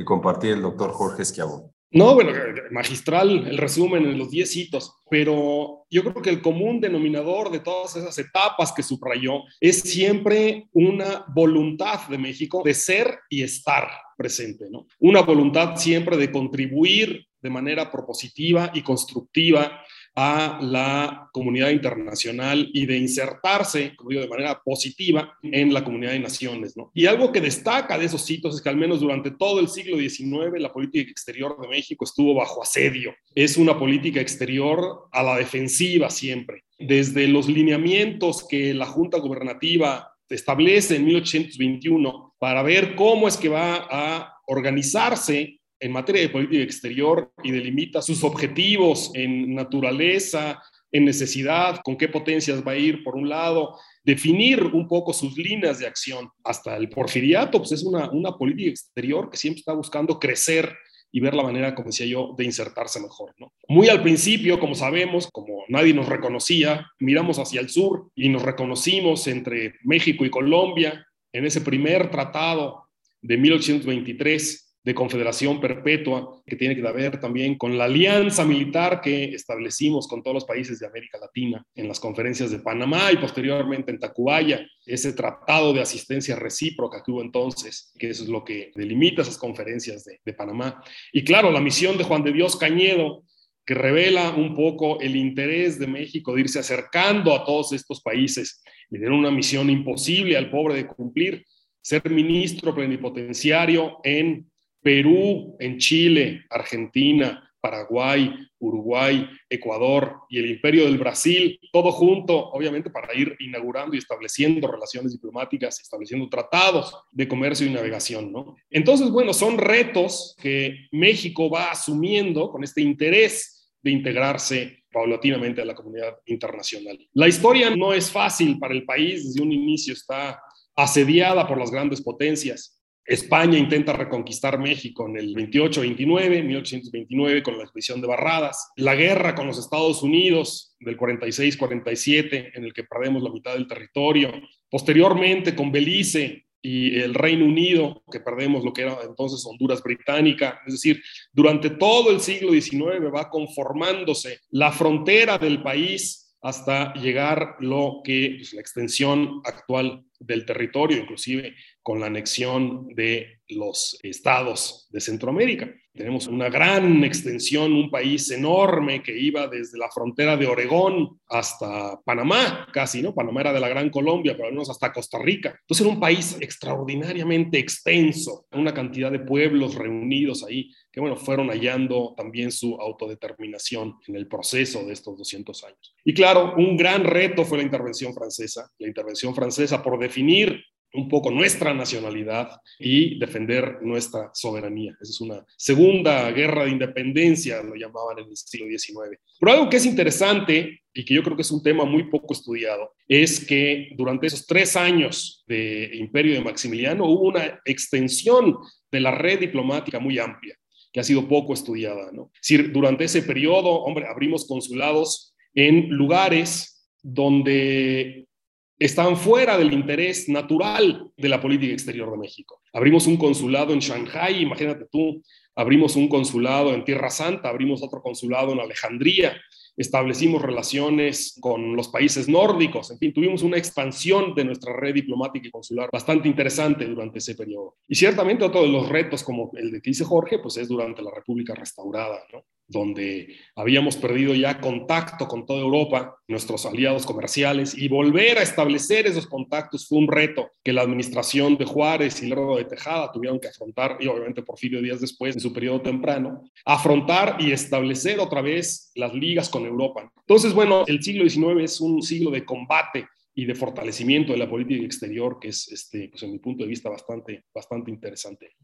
compartir 0.04 0.52
el 0.52 0.62
doctor 0.62 0.92
Jorge 0.92 1.22
Esquiabón? 1.22 1.72
No, 1.90 2.14
bueno, 2.14 2.32
magistral 2.70 3.48
el 3.48 3.56
resumen 3.56 4.04
en 4.04 4.18
los 4.18 4.30
10 4.30 4.56
hitos, 4.56 4.96
pero 5.10 5.86
yo 5.88 6.02
creo 6.02 6.20
que 6.20 6.28
el 6.28 6.42
común 6.42 6.82
denominador 6.82 7.50
de 7.50 7.60
todas 7.60 7.96
esas 7.96 8.18
etapas 8.18 8.72
que 8.72 8.82
subrayó 8.82 9.44
es 9.58 9.80
siempre 9.80 10.68
una 10.72 11.24
voluntad 11.34 12.06
de 12.08 12.18
México 12.18 12.60
de 12.62 12.74
ser 12.74 13.20
y 13.30 13.42
estar 13.42 13.88
presente, 14.18 14.66
¿no? 14.70 14.86
Una 14.98 15.22
voluntad 15.22 15.76
siempre 15.76 16.18
de 16.18 16.30
contribuir 16.30 17.26
de 17.40 17.50
manera 17.50 17.90
propositiva 17.90 18.70
y 18.74 18.82
constructiva 18.82 19.82
a 20.20 20.58
la 20.60 21.30
comunidad 21.32 21.70
internacional 21.70 22.68
y 22.74 22.86
de 22.86 22.98
insertarse, 22.98 23.94
como 23.94 24.10
digo, 24.10 24.22
de 24.22 24.28
manera 24.28 24.60
positiva 24.64 25.38
en 25.44 25.72
la 25.72 25.84
comunidad 25.84 26.10
de 26.10 26.18
naciones. 26.18 26.76
¿no? 26.76 26.90
Y 26.92 27.06
algo 27.06 27.30
que 27.30 27.40
destaca 27.40 27.96
de 27.96 28.06
esos 28.06 28.22
sitios 28.22 28.56
es 28.56 28.60
que 28.60 28.68
al 28.68 28.76
menos 28.76 28.98
durante 28.98 29.30
todo 29.30 29.60
el 29.60 29.68
siglo 29.68 29.96
XIX 29.96 30.58
la 30.58 30.72
política 30.72 31.08
exterior 31.08 31.60
de 31.60 31.68
México 31.68 32.04
estuvo 32.04 32.34
bajo 32.34 32.60
asedio. 32.60 33.14
Es 33.32 33.56
una 33.56 33.78
política 33.78 34.20
exterior 34.20 35.06
a 35.12 35.22
la 35.22 35.36
defensiva 35.36 36.10
siempre. 36.10 36.64
Desde 36.80 37.28
los 37.28 37.46
lineamientos 37.48 38.44
que 38.48 38.74
la 38.74 38.86
Junta 38.86 39.18
Gubernativa 39.18 40.16
establece 40.28 40.96
en 40.96 41.04
1821 41.04 42.34
para 42.40 42.64
ver 42.64 42.96
cómo 42.96 43.28
es 43.28 43.36
que 43.36 43.50
va 43.50 43.86
a 43.88 44.34
organizarse 44.48 45.57
en 45.80 45.92
materia 45.92 46.22
de 46.22 46.28
política 46.28 46.62
exterior 46.62 47.32
y 47.42 47.50
delimita 47.50 48.02
sus 48.02 48.24
objetivos 48.24 49.10
en 49.14 49.54
naturaleza, 49.54 50.62
en 50.90 51.04
necesidad, 51.04 51.80
con 51.84 51.96
qué 51.96 52.08
potencias 52.08 52.66
va 52.66 52.72
a 52.72 52.76
ir 52.76 53.02
por 53.04 53.14
un 53.14 53.28
lado, 53.28 53.78
definir 54.02 54.62
un 54.62 54.88
poco 54.88 55.12
sus 55.12 55.36
líneas 55.36 55.78
de 55.78 55.86
acción. 55.86 56.28
Hasta 56.44 56.76
el 56.76 56.88
porfiriato, 56.88 57.58
pues 57.58 57.72
es 57.72 57.82
una, 57.82 58.10
una 58.10 58.32
política 58.32 58.70
exterior 58.70 59.30
que 59.30 59.36
siempre 59.36 59.60
está 59.60 59.74
buscando 59.74 60.18
crecer 60.18 60.74
y 61.10 61.20
ver 61.20 61.34
la 61.34 61.42
manera, 61.42 61.74
como 61.74 61.88
decía 61.88 62.06
yo, 62.06 62.34
de 62.36 62.44
insertarse 62.44 63.00
mejor. 63.00 63.34
¿no? 63.38 63.52
Muy 63.68 63.88
al 63.88 64.02
principio, 64.02 64.58
como 64.58 64.74
sabemos, 64.74 65.28
como 65.32 65.64
nadie 65.68 65.94
nos 65.94 66.08
reconocía, 66.08 66.86
miramos 66.98 67.38
hacia 67.38 67.60
el 67.60 67.70
sur 67.70 68.10
y 68.14 68.28
nos 68.28 68.42
reconocimos 68.42 69.26
entre 69.26 69.74
México 69.82 70.24
y 70.24 70.30
Colombia 70.30 71.06
en 71.32 71.46
ese 71.46 71.60
primer 71.60 72.10
tratado 72.10 72.88
de 73.22 73.36
1823 73.36 74.67
de 74.84 74.94
confederación 74.94 75.60
perpetua 75.60 76.42
que 76.46 76.56
tiene 76.56 76.74
que 76.74 76.82
ver 76.82 77.20
también 77.20 77.58
con 77.58 77.76
la 77.76 77.84
alianza 77.84 78.44
militar 78.44 79.00
que 79.00 79.24
establecimos 79.34 80.06
con 80.08 80.22
todos 80.22 80.34
los 80.34 80.44
países 80.44 80.78
de 80.78 80.86
América 80.86 81.18
Latina 81.18 81.64
en 81.74 81.88
las 81.88 82.00
conferencias 82.00 82.50
de 82.50 82.60
Panamá 82.60 83.12
y 83.12 83.16
posteriormente 83.16 83.90
en 83.90 83.98
Tacubaya, 83.98 84.66
ese 84.86 85.12
tratado 85.12 85.72
de 85.72 85.82
asistencia 85.82 86.36
recíproca 86.36 87.02
que 87.04 87.10
hubo 87.10 87.22
entonces, 87.22 87.92
que 87.98 88.10
es 88.10 88.26
lo 88.28 88.44
que 88.44 88.70
delimita 88.74 89.22
esas 89.22 89.36
conferencias 89.36 90.04
de, 90.04 90.20
de 90.24 90.32
Panamá. 90.32 90.82
Y 91.12 91.24
claro, 91.24 91.50
la 91.50 91.60
misión 91.60 91.98
de 91.98 92.04
Juan 92.04 92.22
de 92.22 92.32
Dios 92.32 92.56
Cañedo, 92.56 93.24
que 93.68 93.74
revela 93.74 94.30
un 94.30 94.54
poco 94.54 94.98
el 94.98 95.14
interés 95.14 95.78
de 95.78 95.86
México 95.86 96.34
de 96.34 96.40
irse 96.40 96.58
acercando 96.58 97.34
a 97.34 97.44
todos 97.44 97.74
estos 97.74 98.00
países. 98.00 98.62
Le 98.88 98.98
dieron 98.98 99.18
una 99.18 99.30
misión 99.30 99.68
imposible 99.68 100.38
al 100.38 100.50
pobre 100.50 100.74
de 100.74 100.86
cumplir, 100.86 101.44
ser 101.82 102.08
ministro 102.08 102.74
plenipotenciario 102.74 103.98
en 104.02 104.50
Perú, 104.82 105.56
en 105.58 105.78
Chile, 105.78 106.44
Argentina, 106.50 107.44
Paraguay, 107.60 108.32
Uruguay, 108.60 109.28
Ecuador 109.48 110.20
y 110.28 110.38
el 110.38 110.50
Imperio 110.50 110.84
del 110.84 110.98
Brasil, 110.98 111.58
todo 111.72 111.92
junto, 111.92 112.50
obviamente, 112.50 112.90
para 112.90 113.14
ir 113.14 113.36
inaugurando 113.40 113.94
y 113.94 113.98
estableciendo 113.98 114.70
relaciones 114.70 115.12
diplomáticas, 115.12 115.80
estableciendo 115.80 116.28
tratados 116.28 116.94
de 117.12 117.28
comercio 117.28 117.66
y 117.66 117.70
navegación, 117.70 118.32
¿no? 118.32 118.56
Entonces, 118.70 119.10
bueno, 119.10 119.32
son 119.32 119.58
retos 119.58 120.36
que 120.40 120.86
México 120.92 121.50
va 121.50 121.70
asumiendo 121.70 122.50
con 122.50 122.64
este 122.64 122.80
interés 122.80 123.70
de 123.82 123.90
integrarse 123.90 124.84
paulatinamente 124.90 125.60
a 125.60 125.64
la 125.64 125.74
comunidad 125.74 126.16
internacional. 126.26 126.98
La 127.12 127.28
historia 127.28 127.74
no 127.74 127.92
es 127.92 128.10
fácil 128.10 128.58
para 128.58 128.74
el 128.74 128.84
país, 128.84 129.24
desde 129.24 129.42
un 129.42 129.52
inicio 129.52 129.92
está 129.92 130.40
asediada 130.74 131.46
por 131.46 131.58
las 131.58 131.70
grandes 131.70 132.00
potencias. 132.00 132.77
España 133.08 133.56
intenta 133.56 133.94
reconquistar 133.94 134.58
México 134.58 135.08
en 135.08 135.16
el 135.16 135.34
28-29, 135.34 136.44
1829, 136.44 137.42
con 137.42 137.56
la 137.56 137.64
expedición 137.64 138.02
de 138.02 138.06
Barradas. 138.06 138.70
La 138.76 138.94
guerra 138.94 139.34
con 139.34 139.46
los 139.46 139.58
Estados 139.58 140.02
Unidos 140.02 140.76
del 140.78 140.98
46-47, 140.98 142.50
en 142.54 142.64
el 142.64 142.74
que 142.74 142.84
perdemos 142.84 143.22
la 143.22 143.32
mitad 143.32 143.54
del 143.54 143.66
territorio. 143.66 144.30
Posteriormente 144.68 145.56
con 145.56 145.72
Belice 145.72 146.44
y 146.60 147.00
el 147.00 147.14
Reino 147.14 147.46
Unido, 147.46 148.02
que 148.12 148.20
perdemos 148.20 148.62
lo 148.62 148.74
que 148.74 148.82
era 148.82 148.98
entonces 149.02 149.42
Honduras 149.46 149.82
británica. 149.82 150.60
Es 150.66 150.74
decir, 150.74 151.02
durante 151.32 151.70
todo 151.70 152.10
el 152.10 152.20
siglo 152.20 152.52
XIX 152.52 153.10
va 153.14 153.30
conformándose 153.30 154.40
la 154.50 154.70
frontera 154.70 155.38
del 155.38 155.62
país 155.62 156.36
hasta 156.42 156.92
llegar 156.92 157.56
lo 157.60 158.02
que 158.04 158.36
es 158.36 158.52
la 158.52 158.60
extensión 158.60 159.40
actual 159.44 160.04
del 160.18 160.44
territorio, 160.44 160.98
inclusive 160.98 161.54
con 161.82 162.00
la 162.00 162.06
anexión 162.06 162.88
de 162.94 163.40
los 163.48 163.98
estados 164.02 164.88
de 164.90 165.00
Centroamérica. 165.00 165.72
Tenemos 165.94 166.28
una 166.28 166.48
gran 166.48 167.02
extensión, 167.02 167.72
un 167.72 167.90
país 167.90 168.30
enorme 168.30 169.02
que 169.02 169.18
iba 169.18 169.48
desde 169.48 169.78
la 169.78 169.90
frontera 169.90 170.36
de 170.36 170.46
Oregón 170.46 171.18
hasta 171.28 172.00
Panamá, 172.04 172.68
casi, 172.72 173.02
¿no? 173.02 173.14
Panamá 173.14 173.40
era 173.40 173.52
de 173.52 173.58
la 173.58 173.68
Gran 173.68 173.90
Colombia, 173.90 174.34
pero 174.36 174.46
al 174.46 174.52
menos 174.52 174.70
hasta 174.70 174.92
Costa 174.92 175.18
Rica. 175.18 175.56
Entonces 175.60 175.84
era 175.84 175.94
un 175.94 176.00
país 176.00 176.36
extraordinariamente 176.40 177.58
extenso, 177.58 178.46
una 178.52 178.72
cantidad 178.72 179.10
de 179.10 179.18
pueblos 179.18 179.74
reunidos 179.74 180.44
ahí, 180.44 180.70
que 180.98 181.00
bueno, 181.00 181.16
fueron 181.16 181.48
hallando 181.48 182.12
también 182.16 182.50
su 182.50 182.74
autodeterminación 182.74 184.00
en 184.08 184.16
el 184.16 184.26
proceso 184.26 184.84
de 184.84 184.94
estos 184.94 185.16
200 185.16 185.62
años. 185.62 185.94
Y 186.04 186.12
claro, 186.12 186.54
un 186.56 186.76
gran 186.76 187.04
reto 187.04 187.44
fue 187.44 187.58
la 187.58 187.62
intervención 187.62 188.12
francesa, 188.12 188.68
la 188.80 188.88
intervención 188.88 189.32
francesa 189.32 189.80
por 189.80 189.96
definir 189.96 190.60
un 190.94 191.08
poco 191.08 191.30
nuestra 191.30 191.72
nacionalidad 191.72 192.50
y 192.80 193.16
defender 193.16 193.78
nuestra 193.80 194.32
soberanía. 194.34 194.96
Esa 195.00 195.12
es 195.12 195.20
una 195.20 195.46
segunda 195.56 196.32
guerra 196.32 196.64
de 196.64 196.70
independencia, 196.70 197.62
lo 197.62 197.76
llamaban 197.76 198.18
en 198.18 198.30
el 198.30 198.36
siglo 198.36 198.66
XIX. 198.66 199.20
Pero 199.38 199.52
algo 199.52 199.68
que 199.68 199.76
es 199.76 199.86
interesante 199.86 200.80
y 200.92 201.04
que 201.04 201.14
yo 201.14 201.22
creo 201.22 201.36
que 201.36 201.42
es 201.42 201.50
un 201.52 201.62
tema 201.62 201.84
muy 201.84 202.10
poco 202.10 202.34
estudiado, 202.34 202.92
es 203.06 203.46
que 203.46 203.90
durante 203.96 204.26
esos 204.26 204.44
tres 204.46 204.74
años 204.74 205.44
de 205.46 205.92
imperio 205.94 206.34
de 206.34 206.40
Maximiliano 206.40 207.04
hubo 207.04 207.28
una 207.28 207.60
extensión 207.64 208.56
de 208.90 209.00
la 209.00 209.12
red 209.12 209.38
diplomática 209.38 210.00
muy 210.00 210.18
amplia, 210.18 210.57
que 210.92 211.00
ha 211.00 211.04
sido 211.04 211.28
poco 211.28 211.54
estudiada. 211.54 212.10
¿no? 212.12 212.30
Durante 212.72 213.04
ese 213.04 213.22
periodo, 213.22 213.82
hombre, 213.82 214.06
abrimos 214.06 214.46
consulados 214.46 215.34
en 215.54 215.88
lugares 215.90 216.88
donde 217.02 218.26
están 218.78 219.16
fuera 219.16 219.58
del 219.58 219.72
interés 219.72 220.28
natural 220.28 221.10
de 221.16 221.28
la 221.28 221.40
política 221.40 221.72
exterior 221.72 222.10
de 222.10 222.18
México. 222.18 222.62
Abrimos 222.72 223.06
un 223.06 223.16
consulado 223.16 223.72
en 223.72 223.80
Shanghai, 223.80 224.40
imagínate 224.40 224.86
tú, 224.90 225.22
abrimos 225.56 225.96
un 225.96 226.08
consulado 226.08 226.72
en 226.72 226.84
Tierra 226.84 227.10
Santa, 227.10 227.48
abrimos 227.48 227.82
otro 227.82 228.00
consulado 228.00 228.52
en 228.52 228.60
Alejandría, 228.60 229.36
establecimos 229.78 230.42
relaciones 230.42 231.38
con 231.40 231.76
los 231.76 231.88
países 231.88 232.28
nórdicos, 232.28 232.90
en 232.90 232.98
fin, 232.98 233.12
tuvimos 233.12 233.42
una 233.42 233.56
expansión 233.56 234.34
de 234.34 234.44
nuestra 234.44 234.74
red 234.74 234.94
diplomática 234.94 235.46
y 235.46 235.50
consular 235.50 235.88
bastante 235.92 236.28
interesante 236.28 236.84
durante 236.84 237.18
ese 237.18 237.34
periodo. 237.34 237.76
Y 237.86 237.94
ciertamente 237.94 238.44
otro 238.44 238.62
de 238.62 238.68
los 238.68 238.88
retos, 238.88 239.22
como 239.22 239.50
el 239.54 239.70
de 239.70 239.80
que 239.80 239.90
dice 239.90 240.04
Jorge, 240.04 240.40
pues 240.40 240.56
es 240.56 240.68
durante 240.68 241.00
la 241.00 241.12
República 241.14 241.54
Restaurada, 241.54 242.18
¿no? 242.32 242.44
Donde 242.68 243.34
habíamos 243.56 243.96
perdido 243.96 244.34
ya 244.34 244.60
contacto 244.60 245.26
con 245.26 245.46
toda 245.46 245.60
Europa, 245.60 246.16
nuestros 246.28 246.66
aliados 246.66 247.06
comerciales, 247.06 247.76
y 247.76 247.88
volver 247.88 248.38
a 248.38 248.42
establecer 248.42 249.06
esos 249.06 249.26
contactos 249.26 249.88
fue 249.88 249.98
un 249.98 250.08
reto 250.08 250.50
que 250.62 250.74
la 250.74 250.82
administración 250.82 251.56
de 251.56 251.64
Juárez 251.64 252.22
y 252.22 252.26
Lerdo 252.26 252.56
de 252.56 252.66
Tejada 252.66 253.10
tuvieron 253.10 253.40
que 253.40 253.48
afrontar, 253.48 253.96
y 254.00 254.06
obviamente 254.06 254.42
Porfirio 254.42 254.82
días 254.82 255.00
después, 255.00 255.34
en 255.34 255.40
su 255.40 255.52
periodo 255.52 255.80
temprano, 255.80 256.42
afrontar 256.64 257.36
y 257.40 257.52
establecer 257.52 258.20
otra 258.20 258.42
vez 258.42 258.92
las 258.94 259.14
ligas 259.14 259.48
con 259.48 259.64
Europa. 259.64 260.12
Entonces, 260.20 260.52
bueno, 260.52 260.84
el 260.86 261.02
siglo 261.02 261.28
XIX 261.28 261.62
es 261.62 261.80
un 261.80 262.02
siglo 262.02 262.30
de 262.30 262.44
combate 262.44 263.06
y 263.34 263.44
de 263.44 263.54
fortalecimiento 263.54 264.32
de 264.32 264.38
la 264.38 264.50
política 264.50 264.84
exterior 264.84 265.38
que 265.40 265.48
es, 265.48 265.68
este, 265.68 266.08
pues, 266.08 266.22
en 266.24 266.32
mi 266.32 266.38
punto 266.38 266.64
de 266.64 266.68
vista, 266.68 266.90
bastante, 266.90 267.44
bastante 267.54 267.90
interesante. 267.90 268.56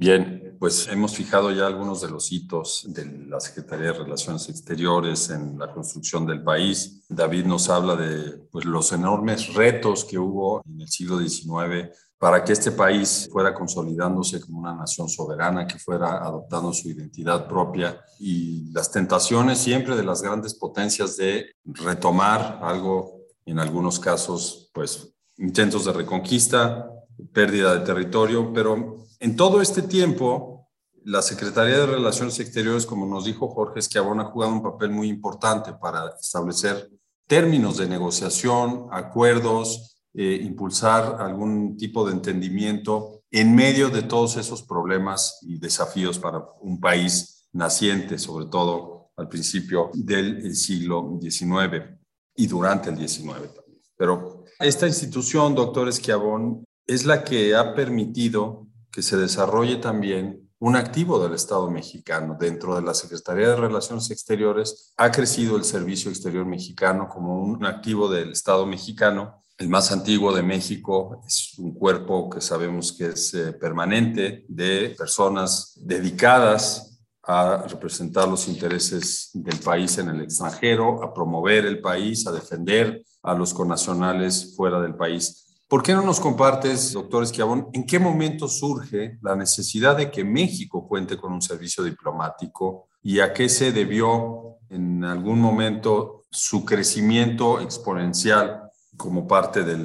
Bien, 0.00 0.56
pues 0.60 0.86
hemos 0.86 1.16
fijado 1.16 1.50
ya 1.50 1.66
algunos 1.66 2.00
de 2.00 2.08
los 2.08 2.30
hitos 2.30 2.84
de 2.86 3.04
la 3.26 3.40
Secretaría 3.40 3.86
de 3.88 3.94
Relaciones 3.94 4.48
Exteriores 4.48 5.28
en 5.30 5.58
la 5.58 5.72
construcción 5.72 6.24
del 6.24 6.44
país. 6.44 7.04
David 7.08 7.46
nos 7.46 7.68
habla 7.68 7.96
de 7.96 8.46
pues, 8.52 8.64
los 8.64 8.92
enormes 8.92 9.52
retos 9.54 10.04
que 10.04 10.16
hubo 10.16 10.62
en 10.68 10.82
el 10.82 10.88
siglo 10.88 11.18
XIX 11.18 11.88
para 12.16 12.44
que 12.44 12.52
este 12.52 12.70
país 12.70 13.28
fuera 13.32 13.52
consolidándose 13.52 14.40
como 14.40 14.60
una 14.60 14.72
nación 14.72 15.08
soberana, 15.08 15.66
que 15.66 15.80
fuera 15.80 16.24
adoptando 16.24 16.72
su 16.72 16.88
identidad 16.90 17.48
propia 17.48 18.00
y 18.20 18.70
las 18.70 18.92
tentaciones 18.92 19.58
siempre 19.58 19.96
de 19.96 20.04
las 20.04 20.22
grandes 20.22 20.54
potencias 20.54 21.16
de 21.16 21.56
retomar 21.64 22.60
algo, 22.62 23.24
en 23.44 23.58
algunos 23.58 23.98
casos, 23.98 24.70
pues 24.72 25.12
intentos 25.38 25.86
de 25.86 25.92
reconquista, 25.92 26.88
pérdida 27.32 27.74
de 27.74 27.84
territorio, 27.84 28.52
pero 28.52 29.06
en 29.20 29.36
todo 29.36 29.60
este 29.60 29.82
tiempo, 29.82 30.68
la 31.04 31.22
Secretaría 31.22 31.78
de 31.78 31.86
Relaciones 31.86 32.38
Exteriores, 32.38 32.86
como 32.86 33.06
nos 33.06 33.24
dijo 33.24 33.48
Jorge 33.48 33.80
Esquiabón, 33.80 34.20
ha 34.20 34.26
jugado 34.26 34.52
un 34.52 34.62
papel 34.62 34.90
muy 34.90 35.08
importante 35.08 35.72
para 35.72 36.14
establecer 36.20 36.90
términos 37.26 37.76
de 37.78 37.88
negociación, 37.88 38.88
acuerdos, 38.90 39.98
eh, 40.14 40.40
impulsar 40.42 41.16
algún 41.20 41.76
tipo 41.76 42.06
de 42.06 42.12
entendimiento 42.12 43.22
en 43.30 43.54
medio 43.54 43.90
de 43.90 44.02
todos 44.02 44.36
esos 44.36 44.62
problemas 44.62 45.38
y 45.42 45.58
desafíos 45.58 46.18
para 46.18 46.42
un 46.60 46.80
país 46.80 47.48
naciente, 47.52 48.18
sobre 48.18 48.46
todo 48.46 49.10
al 49.16 49.28
principio 49.28 49.90
del 49.94 50.54
siglo 50.54 51.18
XIX 51.20 51.98
y 52.36 52.46
durante 52.46 52.90
el 52.90 52.96
XIX 52.96 53.52
también. 53.54 53.82
Pero 53.96 54.44
esta 54.60 54.86
institución, 54.86 55.54
doctor 55.54 55.88
Esquiabón, 55.88 56.64
es 56.88 57.04
la 57.04 57.22
que 57.22 57.54
ha 57.54 57.74
permitido 57.74 58.66
que 58.90 59.02
se 59.02 59.18
desarrolle 59.18 59.76
también 59.76 60.50
un 60.58 60.74
activo 60.74 61.22
del 61.22 61.34
Estado 61.34 61.70
mexicano. 61.70 62.36
Dentro 62.40 62.74
de 62.74 62.82
la 62.82 62.94
Secretaría 62.94 63.50
de 63.50 63.56
Relaciones 63.56 64.10
Exteriores 64.10 64.92
ha 64.96 65.12
crecido 65.12 65.56
el 65.56 65.64
Servicio 65.64 66.10
Exterior 66.10 66.46
Mexicano 66.46 67.08
como 67.08 67.42
un 67.42 67.64
activo 67.66 68.08
del 68.08 68.32
Estado 68.32 68.66
mexicano. 68.66 69.44
El 69.58 69.68
más 69.68 69.92
antiguo 69.92 70.32
de 70.32 70.42
México 70.42 71.20
es 71.26 71.58
un 71.58 71.74
cuerpo 71.74 72.30
que 72.30 72.40
sabemos 72.40 72.92
que 72.92 73.08
es 73.08 73.34
eh, 73.34 73.52
permanente 73.52 74.46
de 74.48 74.94
personas 74.96 75.74
dedicadas 75.76 76.98
a 77.22 77.66
representar 77.68 78.26
los 78.26 78.48
intereses 78.48 79.30
del 79.34 79.58
país 79.58 79.98
en 79.98 80.08
el 80.08 80.22
extranjero, 80.22 81.04
a 81.04 81.12
promover 81.12 81.66
el 81.66 81.82
país, 81.82 82.26
a 82.26 82.32
defender 82.32 83.04
a 83.22 83.34
los 83.34 83.52
connacionales 83.52 84.54
fuera 84.56 84.80
del 84.80 84.94
país. 84.94 85.47
¿Por 85.68 85.82
qué 85.82 85.92
no 85.92 86.00
nos 86.00 86.18
compartes, 86.18 86.94
doctor 86.94 87.22
Esquiabón, 87.22 87.68
en 87.74 87.84
qué 87.84 87.98
momento 87.98 88.48
surge 88.48 89.18
la 89.20 89.36
necesidad 89.36 89.98
de 89.98 90.10
que 90.10 90.24
México 90.24 90.88
cuente 90.88 91.18
con 91.18 91.30
un 91.30 91.42
servicio 91.42 91.84
diplomático 91.84 92.88
y 93.02 93.20
a 93.20 93.34
qué 93.34 93.50
se 93.50 93.70
debió 93.70 94.56
en 94.70 95.04
algún 95.04 95.38
momento 95.38 96.24
su 96.30 96.64
crecimiento 96.64 97.60
exponencial 97.60 98.62
como 98.96 99.26
parte 99.26 99.62
de 99.62 99.76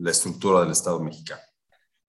la 0.00 0.10
estructura 0.10 0.62
del 0.62 0.72
Estado 0.72 0.98
mexicano? 0.98 1.40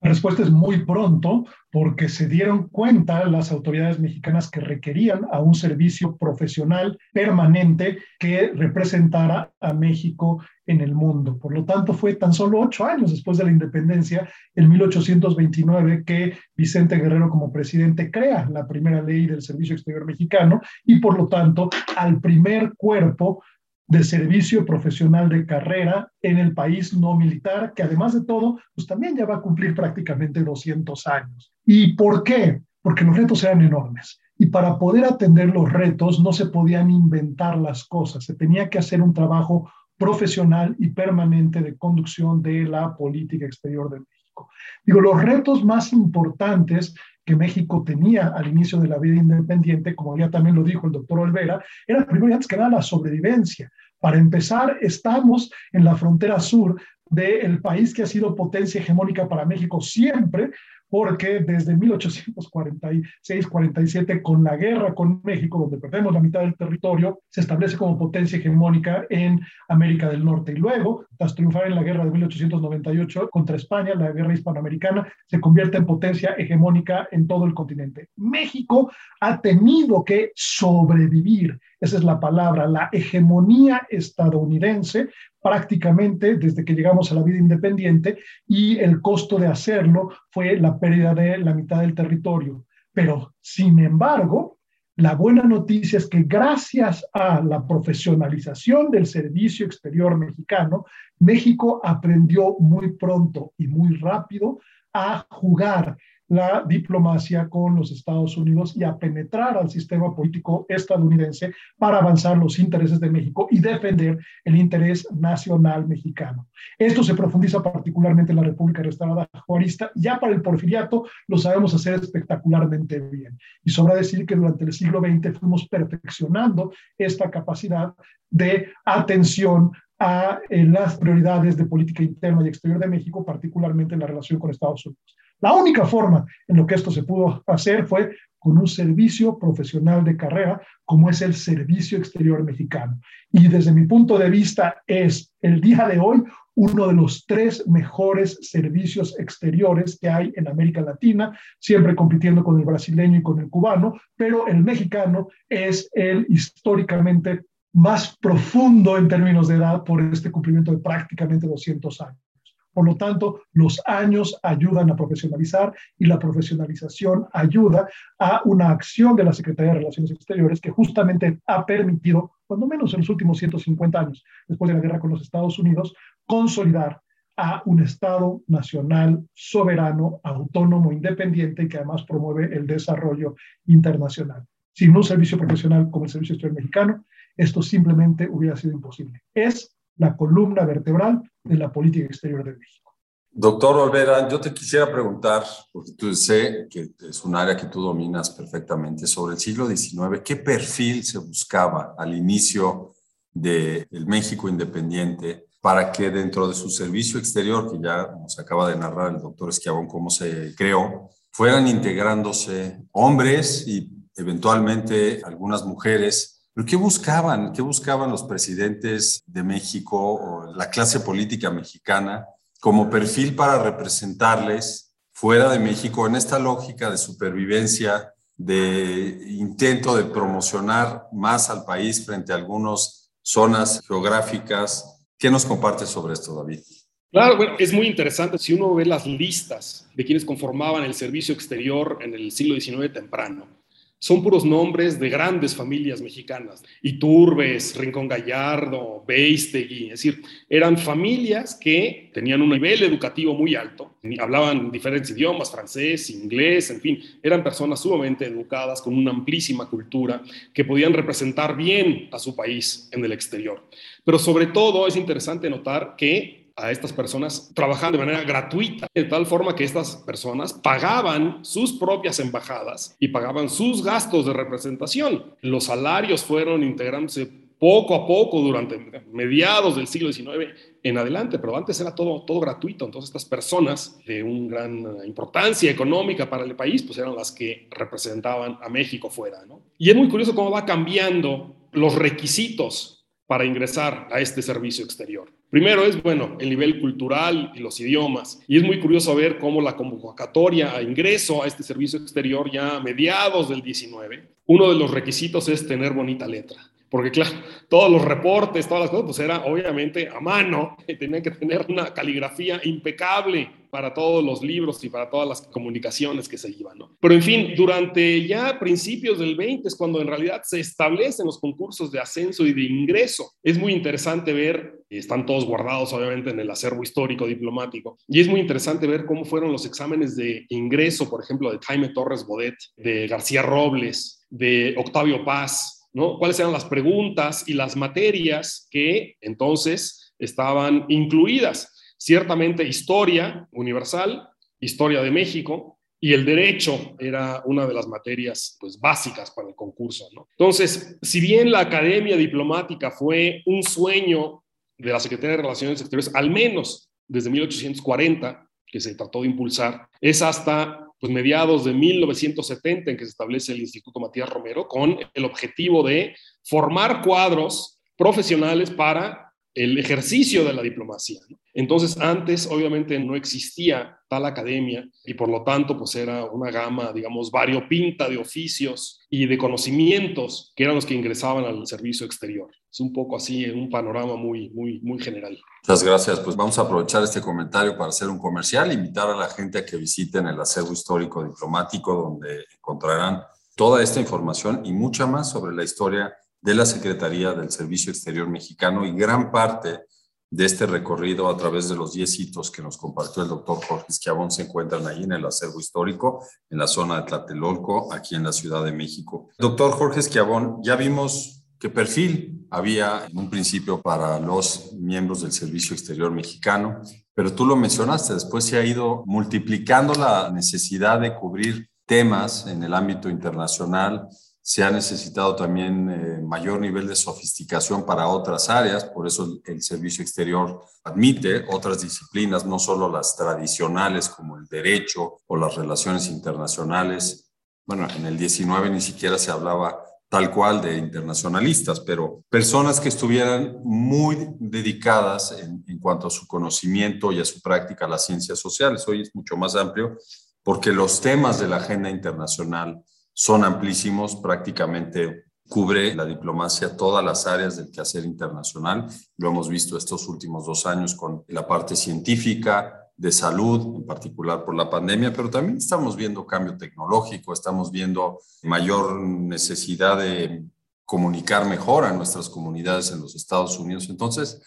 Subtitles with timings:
[0.02, 5.40] La respuesta es muy pronto porque se dieron cuenta las autoridades mexicanas que requerían a
[5.40, 11.38] un servicio profesional permanente que representara a México en el mundo.
[11.38, 16.32] Por lo tanto, fue tan solo ocho años después de la independencia, en 1829, que
[16.56, 21.28] Vicente Guerrero como presidente crea la primera ley del Servicio Exterior Mexicano y por lo
[21.28, 23.42] tanto al primer cuerpo
[23.90, 28.86] de servicio profesional de carrera en el país no militar, que además de todo, pues
[28.86, 31.52] también ya va a cumplir prácticamente 200 años.
[31.66, 32.62] ¿Y por qué?
[32.82, 34.20] Porque los retos eran enormes.
[34.38, 38.78] Y para poder atender los retos no se podían inventar las cosas, se tenía que
[38.78, 39.68] hacer un trabajo
[39.98, 44.48] profesional y permanente de conducción de la política exterior de México.
[44.84, 46.94] Digo, los retos más importantes
[47.24, 50.92] que México tenía al inicio de la vida independiente, como ya también lo dijo el
[50.92, 53.70] doctor Olvera, era primero antes que nada la sobrevivencia.
[54.00, 59.44] Para empezar, estamos en la frontera sur del país que ha sido potencia hegemónica para
[59.44, 60.50] México siempre,
[60.90, 67.40] porque desde 1846-47, con la guerra con México, donde perdemos la mitad del territorio, se
[67.40, 70.50] establece como potencia hegemónica en América del Norte.
[70.52, 75.40] Y luego, tras triunfar en la guerra de 1898 contra España, la guerra hispanoamericana, se
[75.40, 78.08] convierte en potencia hegemónica en todo el continente.
[78.16, 85.08] México ha tenido que sobrevivir, esa es la palabra, la hegemonía estadounidense
[85.40, 90.78] prácticamente desde que llegamos a la vida independiente y el costo de hacerlo fue la
[90.78, 92.66] pérdida de la mitad del territorio.
[92.92, 94.58] Pero, sin embargo,
[94.96, 100.84] la buena noticia es que gracias a la profesionalización del servicio exterior mexicano,
[101.20, 104.58] México aprendió muy pronto y muy rápido
[104.92, 105.96] a jugar
[106.30, 112.38] la diplomacia con los Estados Unidos y a penetrar al sistema político estadounidense para avanzar
[112.38, 116.46] los intereses de México y defender el interés nacional mexicano.
[116.78, 119.90] Esto se profundiza particularmente en la República Restaurada Juarista.
[119.96, 123.36] Ya para el porfiriato lo sabemos hacer espectacularmente bien.
[123.64, 127.92] Y sobra decir que durante el siglo XX fuimos perfeccionando esta capacidad
[128.30, 134.00] de atención a eh, las prioridades de política interna y exterior de México, particularmente en
[134.00, 135.16] la relación con Estados Unidos.
[135.40, 140.02] La única forma en lo que esto se pudo hacer fue con un servicio profesional
[140.02, 142.98] de carrera como es el Servicio Exterior Mexicano.
[143.30, 146.22] Y desde mi punto de vista es el día de hoy
[146.54, 152.58] uno de los tres mejores servicios exteriores que hay en América Latina, siempre compitiendo con
[152.58, 159.08] el brasileño y con el cubano, pero el mexicano es el históricamente más profundo en
[159.08, 162.29] términos de edad por este cumplimiento de prácticamente 200 años.
[162.72, 169.16] Por lo tanto, los años ayudan a profesionalizar y la profesionalización ayuda a una acción
[169.16, 173.38] de la Secretaría de Relaciones Exteriores que justamente ha permitido, cuando menos en los últimos
[173.38, 175.94] 150 años, después de la guerra con los Estados Unidos,
[176.26, 177.00] consolidar
[177.36, 183.34] a un Estado nacional, soberano, autónomo, independiente y que además promueve el desarrollo
[183.66, 184.44] internacional.
[184.72, 187.04] Sin un servicio profesional como el Servicio Exterior Mexicano,
[187.36, 189.22] esto simplemente hubiera sido imposible.
[189.34, 192.90] Es la columna vertebral de la política exterior de México.
[193.32, 197.80] Doctor Olvera, yo te quisiera preguntar, porque tú sé que es un área que tú
[197.80, 202.94] dominas perfectamente, sobre el siglo XIX, ¿qué perfil se buscaba al inicio
[203.32, 208.76] del México independiente para que dentro de su servicio exterior, que ya nos acaba de
[208.76, 216.39] narrar el doctor Esquiabón cómo se creó, fueran integrándose hombres y eventualmente algunas mujeres?
[216.60, 217.54] ¿Pero qué buscaban?
[217.54, 222.26] ¿Qué buscaban los presidentes de México o la clase política mexicana?
[222.60, 230.04] como perfil para representarles fuera de México en esta lógica de supervivencia, de intento de
[230.04, 235.06] promocionar más al país frente a algunas zonas geográficas.
[235.18, 236.60] ¿Qué nos comparte sobre esto, David?
[237.10, 241.32] Claro, bueno, es muy interesante si uno ve las listas de quienes conformaban el servicio
[241.34, 243.59] exterior en el siglo XIX temprano
[244.00, 246.64] son puros nombres de grandes familias mexicanas.
[246.80, 253.96] Iturbes, Rincón Gallardo, Beistegui, es decir, eran familias que tenían un nivel educativo muy alto,
[254.18, 260.22] hablaban diferentes idiomas, francés, inglés, en fin, eran personas sumamente educadas con una amplísima cultura
[260.54, 263.62] que podían representar bien a su país en el exterior.
[264.02, 269.04] Pero sobre todo es interesante notar que a estas personas trabajaban de manera gratuita, de
[269.04, 275.24] tal forma que estas personas pagaban sus propias embajadas y pagaban sus gastos de representación.
[275.42, 278.78] Los salarios fueron integrándose poco a poco durante
[279.12, 282.86] mediados del siglo XIX en adelante, pero antes era todo, todo gratuito.
[282.86, 287.68] Entonces estas personas de una gran importancia económica para el país, pues eran las que
[287.70, 289.44] representaban a México fuera.
[289.46, 289.60] ¿no?
[289.76, 295.30] Y es muy curioso cómo va cambiando los requisitos para ingresar a este servicio exterior.
[295.50, 298.40] Primero es, bueno, el nivel cultural y los idiomas.
[298.46, 302.76] Y es muy curioso ver cómo la convocatoria a ingreso a este servicio exterior ya
[302.76, 307.30] a mediados del 19, uno de los requisitos es tener bonita letra porque claro,
[307.68, 311.94] todos los reportes, todas las cosas, pues era obviamente a mano, tenían que tener una
[311.94, 316.96] caligrafía impecable para todos los libros y para todas las comunicaciones que se iban, ¿no?
[317.00, 321.38] Pero en fin, durante ya principios del 20 es cuando en realidad se establecen los
[321.38, 323.32] concursos de ascenso y de ingreso.
[323.42, 328.26] Es muy interesante ver, están todos guardados obviamente en el acervo histórico diplomático, y es
[328.26, 332.56] muy interesante ver cómo fueron los exámenes de ingreso, por ejemplo, de Jaime Torres Bodet,
[332.76, 340.14] de García Robles, de Octavio Paz, ¿Cuáles eran las preguntas y las materias que entonces
[340.18, 341.94] estaban incluidas?
[341.98, 344.28] Ciertamente historia universal,
[344.60, 349.54] historia de México, y el derecho era una de las materias pues, básicas para el
[349.54, 350.08] concurso.
[350.38, 354.42] Entonces, si bien la academia diplomática fue un sueño
[354.78, 359.88] de la Secretaría de Relaciones Exteriores, al menos desde 1840, que se trató de impulsar,
[360.00, 364.98] es hasta pues, mediados de 1970 en que se establece el Instituto Matías Romero con
[365.12, 371.20] el objetivo de formar cuadros profesionales para el ejercicio de la diplomacia.
[371.52, 376.92] Entonces, antes obviamente no existía tal academia y por lo tanto pues era una gama,
[376.92, 382.50] digamos, variopinta de oficios y de conocimientos que eran los que ingresaban al servicio exterior.
[382.70, 385.36] Es un poco así, en un panorama muy, muy, muy general.
[385.66, 386.20] Muchas gracias.
[386.20, 389.66] Pues vamos a aprovechar este comentario para hacer un comercial, invitar a la gente a
[389.66, 393.22] que visiten el acervo histórico diplomático donde encontrarán
[393.56, 398.28] toda esta información y mucha más sobre la historia de la Secretaría del Servicio Exterior
[398.28, 399.80] Mexicano y gran parte
[400.30, 403.86] de este recorrido a través de los 10 hitos que nos compartió el doctor Jorge
[403.88, 408.22] Esquiabón se encuentran ahí en el acervo histórico, en la zona de Tlatelolco, aquí en
[408.22, 409.28] la Ciudad de México.
[409.38, 415.32] Doctor Jorge Esquiabón, ya vimos qué perfil había en un principio para los miembros del
[415.32, 416.80] Servicio Exterior Mexicano,
[417.12, 422.62] pero tú lo mencionaste, después se ha ido multiplicando la necesidad de cubrir temas en
[422.62, 424.08] el ámbito internacional
[424.50, 429.62] se ha necesitado también eh, mayor nivel de sofisticación para otras áreas, por eso el,
[429.62, 436.08] servicio exterior admite otras disciplinas, no solo las tradicionales como el derecho o las relaciones
[436.08, 437.30] internacionales.
[437.64, 442.88] Bueno, en el 19 ni siquiera se hablaba tal cual de internacionalistas, pero personas que
[442.88, 448.04] estuvieran muy dedicadas en, en cuanto a su conocimiento y a su práctica a las
[448.04, 448.84] ciencias sociales.
[448.88, 449.96] Hoy es mucho más amplio
[450.42, 457.26] porque los temas de la agenda internacional son amplísimos, prácticamente cubre la diplomacia todas las
[457.26, 458.86] áreas del quehacer internacional.
[459.16, 464.44] Lo hemos visto estos últimos dos años con la parte científica, de salud, en particular
[464.44, 470.44] por la pandemia, pero también estamos viendo cambio tecnológico, estamos viendo mayor necesidad de
[470.84, 473.88] comunicar mejor a nuestras comunidades en los Estados Unidos.
[473.88, 474.42] Entonces,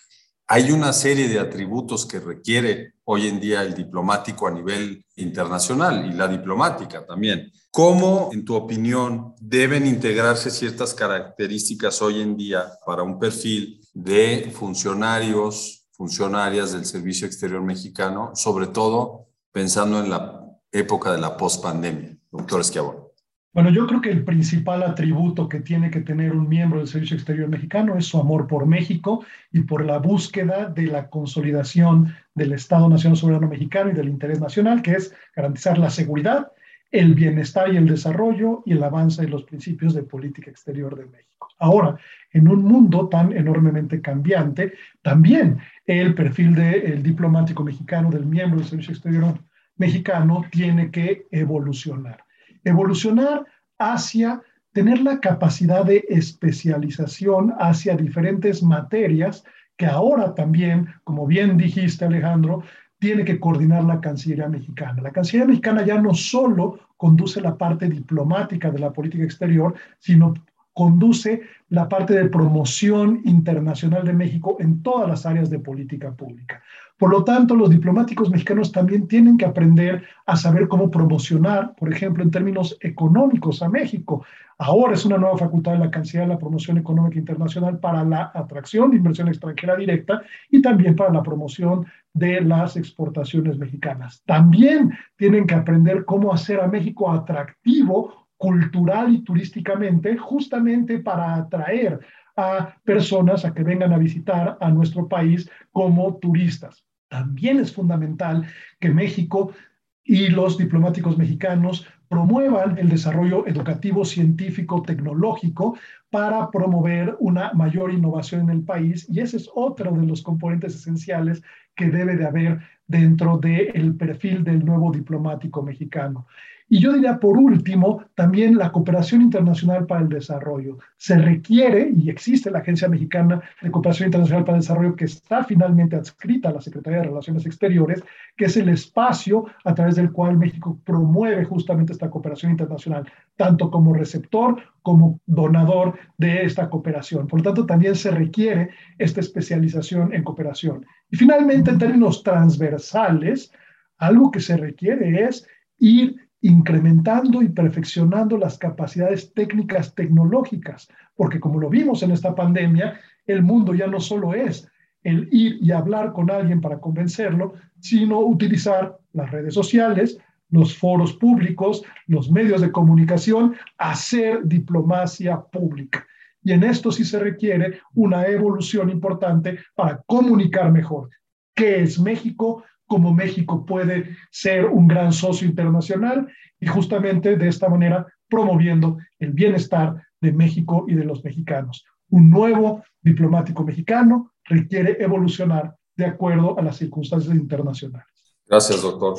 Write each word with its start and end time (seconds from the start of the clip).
hay 0.48 0.72
una 0.72 0.94
serie 0.94 1.28
de 1.28 1.40
atributos 1.40 2.06
que 2.06 2.20
requiere 2.20 2.94
hoy 3.06 3.28
en 3.28 3.40
día 3.40 3.62
el 3.62 3.74
diplomático 3.74 4.48
a 4.48 4.52
nivel 4.52 5.06
internacional 5.16 6.06
y 6.06 6.14
la 6.14 6.28
diplomática 6.28 7.06
también. 7.06 7.52
¿Cómo, 7.72 8.30
en 8.34 8.46
tu 8.46 8.56
opinión, 8.56 9.34
deben 9.40 9.88
integrarse 9.88 10.52
ciertas 10.52 10.94
características 10.94 12.02
hoy 12.02 12.22
en 12.22 12.38
día 12.38 12.66
para 12.86 13.04
un 13.04 13.20
perfil 13.20 13.82
de 13.94 14.52
funcionarios 14.54 15.88
funcionarias 15.92 16.72
del 16.74 16.86
Servicio 16.86 17.28
Exterior 17.28 17.62
Mexicano, 17.62 18.32
sobre 18.36 18.68
todo 18.68 19.28
pensando 19.52 20.00
en 20.00 20.10
la 20.10 20.44
época 20.72 21.12
de 21.12 21.20
la 21.20 21.38
pospandemia? 21.38 22.18
Doctor 22.32 22.62
Esquiabón. 22.62 23.13
Bueno, 23.54 23.70
yo 23.70 23.86
creo 23.86 24.02
que 24.02 24.10
el 24.10 24.24
principal 24.24 24.82
atributo 24.82 25.48
que 25.48 25.60
tiene 25.60 25.92
que 25.92 26.02
tener 26.02 26.32
un 26.32 26.50
miembro 26.50 26.80
del 26.80 26.88
Servicio 26.88 27.16
Exterior 27.16 27.48
Mexicano 27.48 27.96
es 27.96 28.08
su 28.08 28.20
amor 28.20 28.48
por 28.48 28.66
México 28.66 29.24
y 29.52 29.60
por 29.60 29.86
la 29.86 30.00
búsqueda 30.00 30.70
de 30.70 30.88
la 30.88 31.08
consolidación 31.08 32.16
del 32.34 32.54
Estado 32.54 32.90
Nacional 32.90 33.16
Soberano 33.16 33.48
Mexicano 33.48 33.92
y 33.92 33.94
del 33.94 34.10
interés 34.10 34.42
nacional, 34.42 34.82
que 34.82 34.94
es 34.94 35.14
garantizar 35.36 35.78
la 35.78 35.92
seguridad, 35.92 36.52
el 36.90 37.14
bienestar 37.14 37.72
y 37.72 37.78
el 37.78 37.86
desarrollo 37.86 38.64
y 38.66 38.72
el 38.72 38.84
avance 38.84 39.22
de 39.22 39.28
los 39.28 39.44
principios 39.44 39.94
de 39.94 40.02
política 40.02 40.50
exterior 40.50 40.98
de 40.98 41.06
México. 41.06 41.48
Ahora, 41.60 41.96
en 42.32 42.48
un 42.48 42.64
mundo 42.64 43.08
tan 43.08 43.34
enormemente 43.34 44.02
cambiante, 44.02 44.74
también 45.04 45.60
el 45.86 46.16
perfil 46.16 46.56
del 46.56 47.04
diplomático 47.04 47.64
mexicano, 47.64 48.10
del 48.10 48.26
miembro 48.26 48.58
del 48.58 48.68
Servicio 48.68 48.94
Exterior 48.94 49.38
Mexicano, 49.78 50.44
tiene 50.50 50.90
que 50.90 51.28
evolucionar 51.30 52.23
evolucionar 52.64 53.46
hacia 53.78 54.42
tener 54.72 55.02
la 55.02 55.20
capacidad 55.20 55.86
de 55.86 56.04
especialización 56.10 57.54
hacia 57.60 57.96
diferentes 57.96 58.64
materias 58.64 59.44
que 59.78 59.86
ahora 59.86 60.36
también, 60.36 60.88
como 61.04 61.26
bien 61.28 61.58
dijiste 61.58 62.06
Alejandro, 62.06 62.64
tiene 63.00 63.26
que 63.26 63.40
coordinar 63.40 63.84
la 63.84 64.00
Cancillería 64.00 64.48
mexicana. 64.48 65.02
La 65.02 65.12
Cancillería 65.12 65.48
mexicana 65.48 65.86
ya 65.86 66.02
no 66.02 66.14
solo 66.14 66.80
conduce 66.98 67.42
la 67.42 67.58
parte 67.58 67.88
diplomática 67.90 68.72
de 68.72 68.80
la 68.80 68.94
política 68.94 69.24
exterior, 69.24 69.76
sino 70.00 70.34
conduce 70.74 71.42
la 71.70 71.88
parte 71.88 72.14
de 72.14 72.30
promoción 72.30 73.22
internacional 73.26 74.06
de 74.06 74.14
México 74.14 74.58
en 74.60 74.82
todas 74.82 75.08
las 75.08 75.26
áreas 75.26 75.50
de 75.50 75.60
política 75.60 76.12
pública. 76.12 76.62
Por 76.98 77.12
lo 77.12 77.24
tanto, 77.24 77.56
los 77.56 77.70
diplomáticos 77.70 78.30
mexicanos 78.30 78.72
también 78.72 79.08
tienen 79.08 79.38
que 79.38 79.46
aprender 79.46 80.04
a 80.26 80.38
saber 80.38 80.68
cómo 80.68 80.90
promocionar, 80.90 81.76
por 81.76 81.92
ejemplo, 81.92 82.24
en 82.24 82.32
términos 82.32 82.78
económicos 82.82 83.62
a 83.62 83.70
México. 83.70 84.24
Ahora 84.58 84.94
es 84.94 85.04
una 85.04 85.18
nueva 85.18 85.38
facultad 85.38 85.74
de 85.74 85.80
la 85.80 85.92
Cancillería 85.92 86.36
la 86.36 86.40
promoción 86.40 86.78
económica 86.78 87.20
internacional 87.20 87.80
para 87.80 88.04
la 88.04 88.32
atracción 88.34 88.92
de 88.92 88.98
inversión 88.98 89.28
extranjera 89.28 89.76
directa 89.76 90.22
y 90.50 90.62
también 90.62 90.96
para 90.96 91.12
la 91.12 91.24
promoción 91.24 91.86
de 92.14 92.42
las 92.42 92.78
exportaciones 92.78 93.58
mexicanas. 93.58 94.22
También 94.26 94.94
tienen 95.18 95.48
que 95.48 95.56
aprender 95.56 96.06
cómo 96.06 96.32
hacer 96.32 96.62
a 96.62 96.68
México 96.68 97.12
atractivo 97.12 98.23
cultural 98.38 99.14
y 99.14 99.24
turísticamente, 99.24 100.18
justamente 100.18 101.00
para 101.00 101.36
atraer 101.36 102.00
a 102.36 102.76
personas 102.84 103.46
a 103.46 103.54
que 103.54 103.64
vengan 103.64 103.94
a 103.94 103.98
visitar 103.98 104.58
a 104.60 104.70
nuestro 104.70 105.08
país 105.08 105.50
como 105.72 106.18
turistas. 106.18 106.84
También 107.10 107.60
es 107.60 107.72
fundamental 107.72 108.48
que 108.80 108.90
México 108.90 109.54
y 110.04 110.28
los 110.30 110.58
diplomáticos 110.58 111.18
mexicanos 111.18 111.88
promuevan 112.10 112.78
el 112.78 112.90
desarrollo 112.90 113.48
educativo, 113.48 114.06
científico, 114.06 114.82
tecnológico 114.82 115.78
para 116.10 116.52
promover 116.52 117.16
una 117.20 117.54
mayor 117.54 117.92
innovación 117.92 118.42
en 118.42 118.50
el 118.50 118.64
país 118.64 119.08
y 119.10 119.20
ese 119.20 119.38
es 119.38 119.50
otro 119.56 119.92
de 119.92 120.06
los 120.06 120.22
componentes 120.22 120.76
esenciales 120.76 121.42
que 121.76 121.90
debe 121.90 122.16
de 122.16 122.26
haber 122.26 122.60
dentro 122.86 123.38
del 123.38 123.96
perfil 123.96 124.44
del 124.44 124.64
nuevo 124.64 124.92
diplomático 124.92 125.64
mexicano. 125.64 126.28
Y 126.70 126.80
yo 126.80 126.94
diría, 126.94 127.20
por 127.20 127.38
último, 127.38 128.06
también 128.16 128.58
la 128.58 128.72
cooperación 128.72 129.22
internacional 129.22 129.86
para 129.86 130.02
el 130.02 130.10
desarrollo. 130.10 130.78
Se 130.98 131.18
requiere, 131.18 131.92
y 131.96 132.10
existe 132.10 132.50
la 132.50 132.60
Agencia 132.60 132.88
Mexicana 132.88 133.42
de 133.62 133.72
Cooperación 133.72 134.08
Internacional 134.08 134.44
para 134.44 134.58
el 134.58 134.62
Desarrollo, 134.62 134.96
que 134.96 135.06
está 135.06 135.44
finalmente 135.44 135.96
adscrita 135.96 136.50
a 136.50 136.54
la 136.54 136.62
Secretaría 136.62 137.00
de 137.00 137.08
Relaciones 137.08 137.46
Exteriores, 137.46 138.04
que 138.36 138.46
es 138.46 138.58
el 138.58 138.70
espacio 138.70 139.46
a 139.64 139.76
través 139.76 139.96
del 139.96 140.12
cual 140.12 140.38
México 140.38 140.80
promueve 140.84 141.46
justamente 141.46 141.94
esta 141.94 142.10
cooperación 142.10 142.52
internacional, 142.52 143.12
tanto 143.36 143.70
como 143.70 143.94
receptor 143.94 144.62
como 144.82 145.20
donador 145.26 145.98
de 146.18 146.44
esta 146.44 146.70
cooperación. 146.70 147.28
Por 147.28 147.40
lo 147.40 147.44
tanto, 147.44 147.66
también 147.66 147.96
se 147.96 148.12
requiere 148.12 148.70
esta 148.98 149.20
especialización 149.20 150.14
en 150.14 150.24
cooperación. 150.24 150.86
Y 151.10 151.18
finalmente, 151.18 151.72
en 151.72 151.78
términos 151.78 152.24
transversales, 152.24 153.52
algo 153.98 154.32
que 154.32 154.40
se 154.40 154.58
requiere 154.58 155.26
es 155.26 155.48
ir 155.78 156.23
incrementando 156.44 157.42
y 157.42 157.50
perfeccionando 157.50 158.38
las 158.38 158.58
capacidades 158.58 159.34
técnicas 159.34 159.96
tecnológicas, 159.96 160.90
porque 161.16 161.40
como 161.40 161.60
lo 161.60 161.70
vimos 161.70 162.04
en 162.04 162.12
esta 162.12 162.36
pandemia, 162.36 163.00
el 163.26 163.42
mundo 163.42 163.74
ya 163.74 163.88
no 163.88 164.00
solo 164.00 164.34
es 164.34 164.70
el 165.04 165.28
ir 165.32 165.58
y 165.62 165.72
hablar 165.72 166.14
con 166.14 166.30
alguien 166.30 166.62
para 166.62 166.80
convencerlo, 166.80 167.54
sino 167.80 168.20
utilizar 168.20 168.98
las 169.14 169.32
redes 169.32 169.54
sociales, 169.54 170.18
los 170.50 170.78
foros 170.78 171.14
públicos, 171.14 171.84
los 172.08 172.30
medios 172.30 172.62
de 172.62 172.72
comunicación, 172.72 173.56
hacer 173.78 174.42
diplomacia 174.44 175.42
pública. 175.42 176.06
Y 176.44 176.52
en 176.52 176.64
esto 176.64 176.92
sí 176.92 177.06
se 177.06 177.20
requiere 177.20 177.80
una 177.96 178.26
evolución 178.26 178.90
importante 178.90 179.60
para 179.76 180.02
comunicar 180.06 180.72
mejor 180.72 181.10
qué 181.56 181.82
es 181.84 182.00
México, 182.00 182.64
cómo 182.94 183.12
México 183.12 183.66
puede 183.66 184.16
ser 184.30 184.68
un 184.68 184.88
gran 184.88 185.12
socio 185.12 185.48
internacional 185.48 186.28
y 186.60 186.68
justamente 186.68 187.36
de 187.36 187.48
esta 187.48 187.68
manera 187.68 188.06
promoviendo 188.30 189.00
el 189.18 189.32
bienestar 189.32 189.96
de 190.22 190.32
México 190.32 190.86
y 190.88 190.94
de 190.94 191.04
los 191.04 191.24
mexicanos. 191.24 191.84
Un 192.12 192.30
nuevo 192.30 192.84
diplomático 193.02 193.64
mexicano 193.64 194.34
requiere 194.44 195.02
evolucionar 195.04 195.76
de 195.96 196.06
acuerdo 196.06 196.56
a 196.60 196.62
las 196.62 196.78
circunstancias 196.78 197.34
internacionales. 197.36 198.06
Gracias, 198.46 198.84
doctor. 198.84 199.18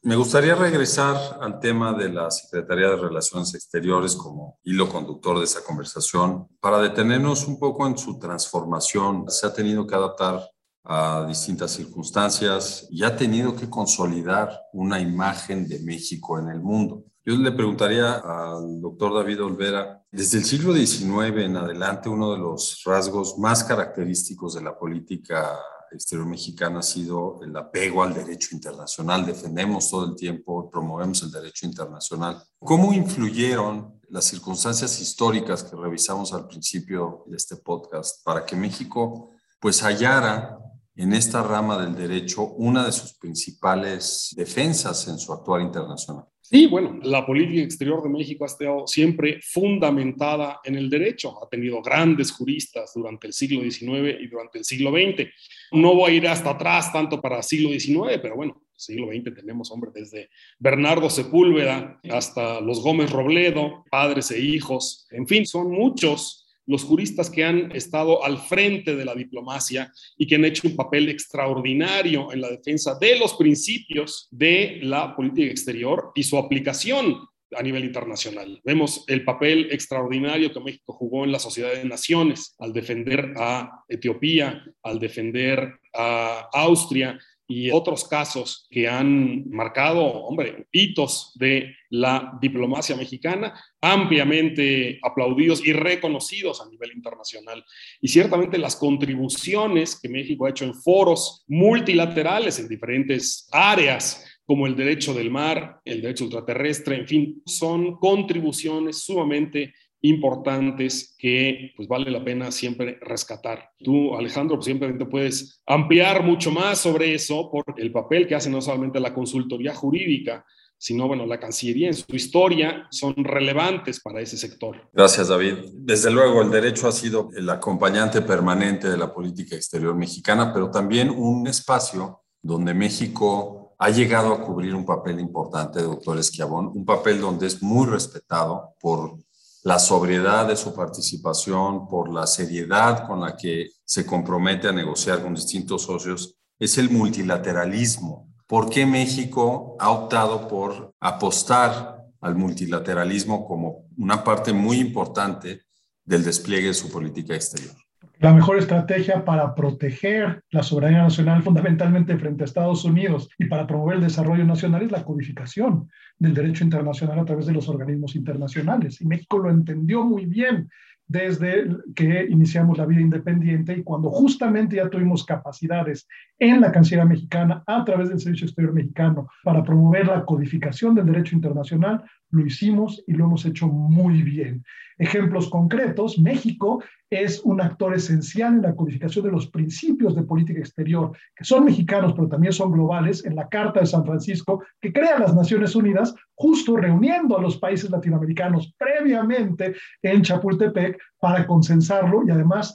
Me 0.00 0.16
gustaría 0.16 0.54
regresar 0.54 1.16
al 1.42 1.60
tema 1.60 1.92
de 1.92 2.08
la 2.08 2.30
Secretaría 2.30 2.88
de 2.88 2.96
Relaciones 2.96 3.54
Exteriores 3.54 4.16
como 4.16 4.58
hilo 4.64 4.88
conductor 4.88 5.38
de 5.38 5.44
esa 5.44 5.62
conversación 5.62 6.48
para 6.58 6.78
detenernos 6.78 7.46
un 7.46 7.58
poco 7.58 7.86
en 7.86 7.98
su 7.98 8.18
transformación. 8.18 9.26
Se 9.28 9.46
ha 9.46 9.52
tenido 9.52 9.86
que 9.86 9.94
adaptar 9.94 10.40
a 10.84 11.24
distintas 11.26 11.72
circunstancias 11.72 12.86
y 12.90 13.02
ha 13.04 13.16
tenido 13.16 13.56
que 13.56 13.70
consolidar 13.70 14.60
una 14.72 15.00
imagen 15.00 15.66
de 15.66 15.80
México 15.80 16.38
en 16.38 16.48
el 16.48 16.60
mundo. 16.60 17.04
Yo 17.24 17.34
le 17.36 17.52
preguntaría 17.52 18.16
al 18.16 18.82
doctor 18.82 19.14
David 19.14 19.42
Olvera, 19.42 20.02
desde 20.12 20.38
el 20.38 20.44
siglo 20.44 20.74
XIX 20.74 21.42
en 21.42 21.56
adelante, 21.56 22.10
uno 22.10 22.32
de 22.32 22.38
los 22.38 22.82
rasgos 22.84 23.38
más 23.38 23.64
característicos 23.64 24.54
de 24.54 24.62
la 24.62 24.78
política 24.78 25.58
exterior 25.90 26.26
mexicana 26.26 26.80
ha 26.80 26.82
sido 26.82 27.40
el 27.42 27.56
apego 27.56 28.02
al 28.02 28.12
derecho 28.12 28.48
internacional. 28.52 29.24
Defendemos 29.24 29.90
todo 29.90 30.06
el 30.06 30.16
tiempo, 30.16 30.70
promovemos 30.70 31.22
el 31.22 31.30
derecho 31.30 31.66
internacional. 31.66 32.42
¿Cómo 32.58 32.92
influyeron 32.92 34.00
las 34.08 34.26
circunstancias 34.26 35.00
históricas 35.00 35.62
que 35.62 35.76
revisamos 35.76 36.32
al 36.32 36.46
principio 36.46 37.24
de 37.26 37.36
este 37.36 37.56
podcast 37.56 38.22
para 38.22 38.44
que 38.44 38.54
México 38.54 39.30
pues 39.60 39.82
hallara 39.82 40.58
en 40.96 41.12
esta 41.12 41.42
rama 41.42 41.78
del 41.78 41.94
derecho 41.94 42.44
una 42.56 42.86
de 42.86 42.92
sus 42.92 43.14
principales 43.14 44.32
defensas 44.36 45.08
en 45.08 45.18
su 45.18 45.32
actuar 45.32 45.60
internacional. 45.60 46.24
Sí, 46.40 46.66
bueno, 46.66 46.98
la 47.02 47.24
política 47.24 47.62
exterior 47.62 48.02
de 48.02 48.10
México 48.10 48.44
ha 48.44 48.48
estado 48.48 48.86
siempre 48.86 49.40
fundamentada 49.42 50.60
en 50.62 50.76
el 50.76 50.90
derecho. 50.90 51.42
Ha 51.42 51.48
tenido 51.48 51.80
grandes 51.80 52.30
juristas 52.30 52.92
durante 52.94 53.26
el 53.26 53.32
siglo 53.32 53.62
XIX 53.62 54.20
y 54.20 54.26
durante 54.26 54.58
el 54.58 54.64
siglo 54.64 54.90
XX. 54.90 55.26
No 55.72 55.94
voy 55.94 56.12
a 56.12 56.14
ir 56.14 56.28
hasta 56.28 56.50
atrás 56.50 56.92
tanto 56.92 57.20
para 57.20 57.38
el 57.38 57.42
siglo 57.42 57.70
XIX, 57.70 58.20
pero 58.20 58.36
bueno, 58.36 58.62
siglo 58.76 59.06
XX 59.08 59.34
tenemos, 59.34 59.70
hombre, 59.70 59.90
desde 59.94 60.28
Bernardo 60.58 61.08
Sepúlveda 61.08 61.98
hasta 62.10 62.60
los 62.60 62.82
Gómez 62.82 63.10
Robledo, 63.10 63.82
padres 63.90 64.30
e 64.30 64.38
hijos. 64.38 65.06
En 65.10 65.26
fin, 65.26 65.46
son 65.46 65.70
muchos 65.70 66.43
los 66.66 66.84
juristas 66.84 67.30
que 67.30 67.44
han 67.44 67.72
estado 67.72 68.24
al 68.24 68.38
frente 68.38 68.96
de 68.96 69.04
la 69.04 69.14
diplomacia 69.14 69.92
y 70.16 70.26
que 70.26 70.36
han 70.36 70.44
hecho 70.44 70.68
un 70.68 70.76
papel 70.76 71.08
extraordinario 71.08 72.32
en 72.32 72.40
la 72.40 72.50
defensa 72.50 72.96
de 72.98 73.18
los 73.18 73.34
principios 73.34 74.28
de 74.30 74.80
la 74.82 75.14
política 75.14 75.50
exterior 75.50 76.12
y 76.14 76.22
su 76.22 76.38
aplicación 76.38 77.18
a 77.56 77.62
nivel 77.62 77.84
internacional. 77.84 78.60
Vemos 78.64 79.04
el 79.06 79.24
papel 79.24 79.68
extraordinario 79.70 80.52
que 80.52 80.60
México 80.60 80.92
jugó 80.92 81.24
en 81.24 81.32
la 81.32 81.38
Sociedad 81.38 81.72
de 81.72 81.84
Naciones 81.84 82.54
al 82.58 82.72
defender 82.72 83.34
a 83.36 83.84
Etiopía, 83.88 84.64
al 84.82 84.98
defender 84.98 85.78
a 85.92 86.48
Austria, 86.52 87.18
y 87.46 87.70
otros 87.70 88.08
casos 88.08 88.66
que 88.70 88.88
han 88.88 89.48
marcado, 89.50 90.02
hombre, 90.02 90.66
hitos 90.72 91.32
de 91.34 91.74
la 91.90 92.36
diplomacia 92.40 92.96
mexicana, 92.96 93.54
ampliamente 93.80 94.98
aplaudidos 95.02 95.64
y 95.64 95.72
reconocidos 95.72 96.60
a 96.60 96.68
nivel 96.68 96.92
internacional. 96.92 97.64
Y 98.00 98.08
ciertamente 98.08 98.58
las 98.58 98.76
contribuciones 98.76 99.98
que 100.00 100.08
México 100.08 100.46
ha 100.46 100.50
hecho 100.50 100.64
en 100.64 100.74
foros 100.74 101.44
multilaterales 101.46 102.58
en 102.58 102.68
diferentes 102.68 103.48
áreas, 103.52 104.24
como 104.46 104.66
el 104.66 104.76
derecho 104.76 105.14
del 105.14 105.30
mar, 105.30 105.80
el 105.84 106.02
derecho 106.02 106.24
ultraterrestre, 106.24 106.96
en 106.96 107.08
fin, 107.08 107.42
son 107.46 107.96
contribuciones 107.98 109.02
sumamente 109.02 109.72
importantes 110.04 111.14
que 111.18 111.72
pues 111.76 111.88
vale 111.88 112.10
la 112.10 112.22
pena 112.22 112.50
siempre 112.52 112.98
rescatar. 113.00 113.70
Tú, 113.78 114.14
Alejandro, 114.14 114.56
pues, 114.56 114.66
siempre 114.66 114.92
puedes 115.06 115.62
ampliar 115.66 116.22
mucho 116.22 116.50
más 116.50 116.78
sobre 116.78 117.14
eso 117.14 117.50
por 117.50 117.64
el 117.78 117.90
papel 117.90 118.26
que 118.26 118.34
hace 118.34 118.50
no 118.50 118.60
solamente 118.60 119.00
la 119.00 119.14
consultoría 119.14 119.74
jurídica, 119.74 120.44
sino, 120.76 121.08
bueno, 121.08 121.24
la 121.24 121.40
Cancillería 121.40 121.86
en 121.86 121.94
su 121.94 122.14
historia 122.14 122.86
son 122.90 123.14
relevantes 123.16 124.00
para 124.00 124.20
ese 124.20 124.36
sector. 124.36 124.90
Gracias, 124.92 125.28
David. 125.28 125.54
Desde 125.72 126.10
luego, 126.10 126.42
el 126.42 126.50
derecho 126.50 126.86
ha 126.86 126.92
sido 126.92 127.30
el 127.34 127.48
acompañante 127.48 128.20
permanente 128.20 128.90
de 128.90 128.98
la 128.98 129.10
política 129.10 129.56
exterior 129.56 129.94
mexicana, 129.94 130.52
pero 130.52 130.70
también 130.70 131.08
un 131.08 131.46
espacio 131.46 132.20
donde 132.42 132.74
México 132.74 133.74
ha 133.78 133.88
llegado 133.88 134.34
a 134.34 134.42
cubrir 134.42 134.74
un 134.74 134.84
papel 134.84 135.18
importante, 135.18 135.80
doctor 135.80 136.18
Esquiabón, 136.18 136.70
un 136.74 136.84
papel 136.84 137.22
donde 137.22 137.46
es 137.46 137.62
muy 137.62 137.86
respetado 137.86 138.74
por 138.78 139.23
la 139.64 139.78
sobriedad 139.78 140.46
de 140.46 140.56
su 140.56 140.74
participación, 140.74 141.88
por 141.88 142.12
la 142.12 142.26
seriedad 142.26 143.06
con 143.06 143.22
la 143.22 143.34
que 143.34 143.70
se 143.82 144.04
compromete 144.04 144.68
a 144.68 144.72
negociar 144.72 145.22
con 145.22 145.34
distintos 145.34 145.82
socios, 145.82 146.36
es 146.58 146.76
el 146.76 146.90
multilateralismo. 146.90 148.28
¿Por 148.46 148.68
qué 148.68 148.84
México 148.84 149.74
ha 149.80 149.90
optado 149.90 150.46
por 150.48 150.94
apostar 151.00 151.96
al 152.20 152.34
multilateralismo 152.34 153.46
como 153.46 153.86
una 153.96 154.22
parte 154.22 154.52
muy 154.52 154.78
importante 154.78 155.62
del 156.04 156.24
despliegue 156.24 156.68
de 156.68 156.74
su 156.74 156.90
política 156.90 157.34
exterior? 157.34 157.83
La 158.24 158.32
mejor 158.32 158.56
estrategia 158.56 159.22
para 159.22 159.54
proteger 159.54 160.42
la 160.50 160.62
soberanía 160.62 161.02
nacional 161.02 161.42
fundamentalmente 161.42 162.16
frente 162.16 162.42
a 162.42 162.46
Estados 162.46 162.82
Unidos 162.86 163.28
y 163.38 163.44
para 163.44 163.66
promover 163.66 163.96
el 163.96 164.04
desarrollo 164.04 164.46
nacional 164.46 164.80
es 164.80 164.90
la 164.90 165.04
codificación 165.04 165.90
del 166.18 166.32
derecho 166.32 166.64
internacional 166.64 167.18
a 167.18 167.26
través 167.26 167.44
de 167.44 167.52
los 167.52 167.68
organismos 167.68 168.16
internacionales. 168.16 168.98
Y 169.02 169.06
México 169.06 169.36
lo 169.36 169.50
entendió 169.50 170.04
muy 170.04 170.24
bien 170.24 170.70
desde 171.06 171.68
que 171.94 172.26
iniciamos 172.30 172.78
la 172.78 172.86
vida 172.86 173.02
independiente 173.02 173.76
y 173.76 173.82
cuando 173.82 174.10
justamente 174.10 174.76
ya 174.76 174.88
tuvimos 174.88 175.26
capacidades 175.26 176.08
en 176.38 176.62
la 176.62 176.72
Cancillería 176.72 177.04
mexicana 177.04 177.62
a 177.66 177.84
través 177.84 178.08
del 178.08 178.20
Servicio 178.20 178.46
Exterior 178.46 178.72
mexicano 178.72 179.28
para 179.42 179.62
promover 179.62 180.06
la 180.06 180.24
codificación 180.24 180.94
del 180.94 181.04
derecho 181.04 181.36
internacional, 181.36 182.02
lo 182.34 182.44
hicimos 182.44 183.02
y 183.06 183.14
lo 183.14 183.24
hemos 183.24 183.46
hecho 183.46 183.68
muy 183.68 184.22
bien. 184.22 184.64
Ejemplos 184.98 185.48
concretos, 185.48 186.18
México 186.18 186.82
es 187.10 187.40
un 187.44 187.60
actor 187.60 187.94
esencial 187.94 188.54
en 188.54 188.62
la 188.62 188.74
codificación 188.74 189.24
de 189.24 189.32
los 189.32 189.48
principios 189.48 190.14
de 190.14 190.22
política 190.22 190.60
exterior, 190.60 191.16
que 191.34 191.44
son 191.44 191.64
mexicanos, 191.64 192.12
pero 192.14 192.28
también 192.28 192.52
son 192.52 192.72
globales, 192.72 193.24
en 193.24 193.34
la 193.36 193.48
Carta 193.48 193.80
de 193.80 193.86
San 193.86 194.04
Francisco, 194.04 194.64
que 194.80 194.92
crea 194.92 195.18
las 195.18 195.34
Naciones 195.34 195.74
Unidas, 195.74 196.14
justo 196.34 196.76
reuniendo 196.76 197.36
a 197.36 197.42
los 197.42 197.56
países 197.58 197.90
latinoamericanos 197.90 198.74
previamente 198.78 199.74
en 200.02 200.22
Chapultepec 200.22 200.98
para 201.18 201.46
consensarlo 201.46 202.22
y 202.26 202.30
además 202.30 202.74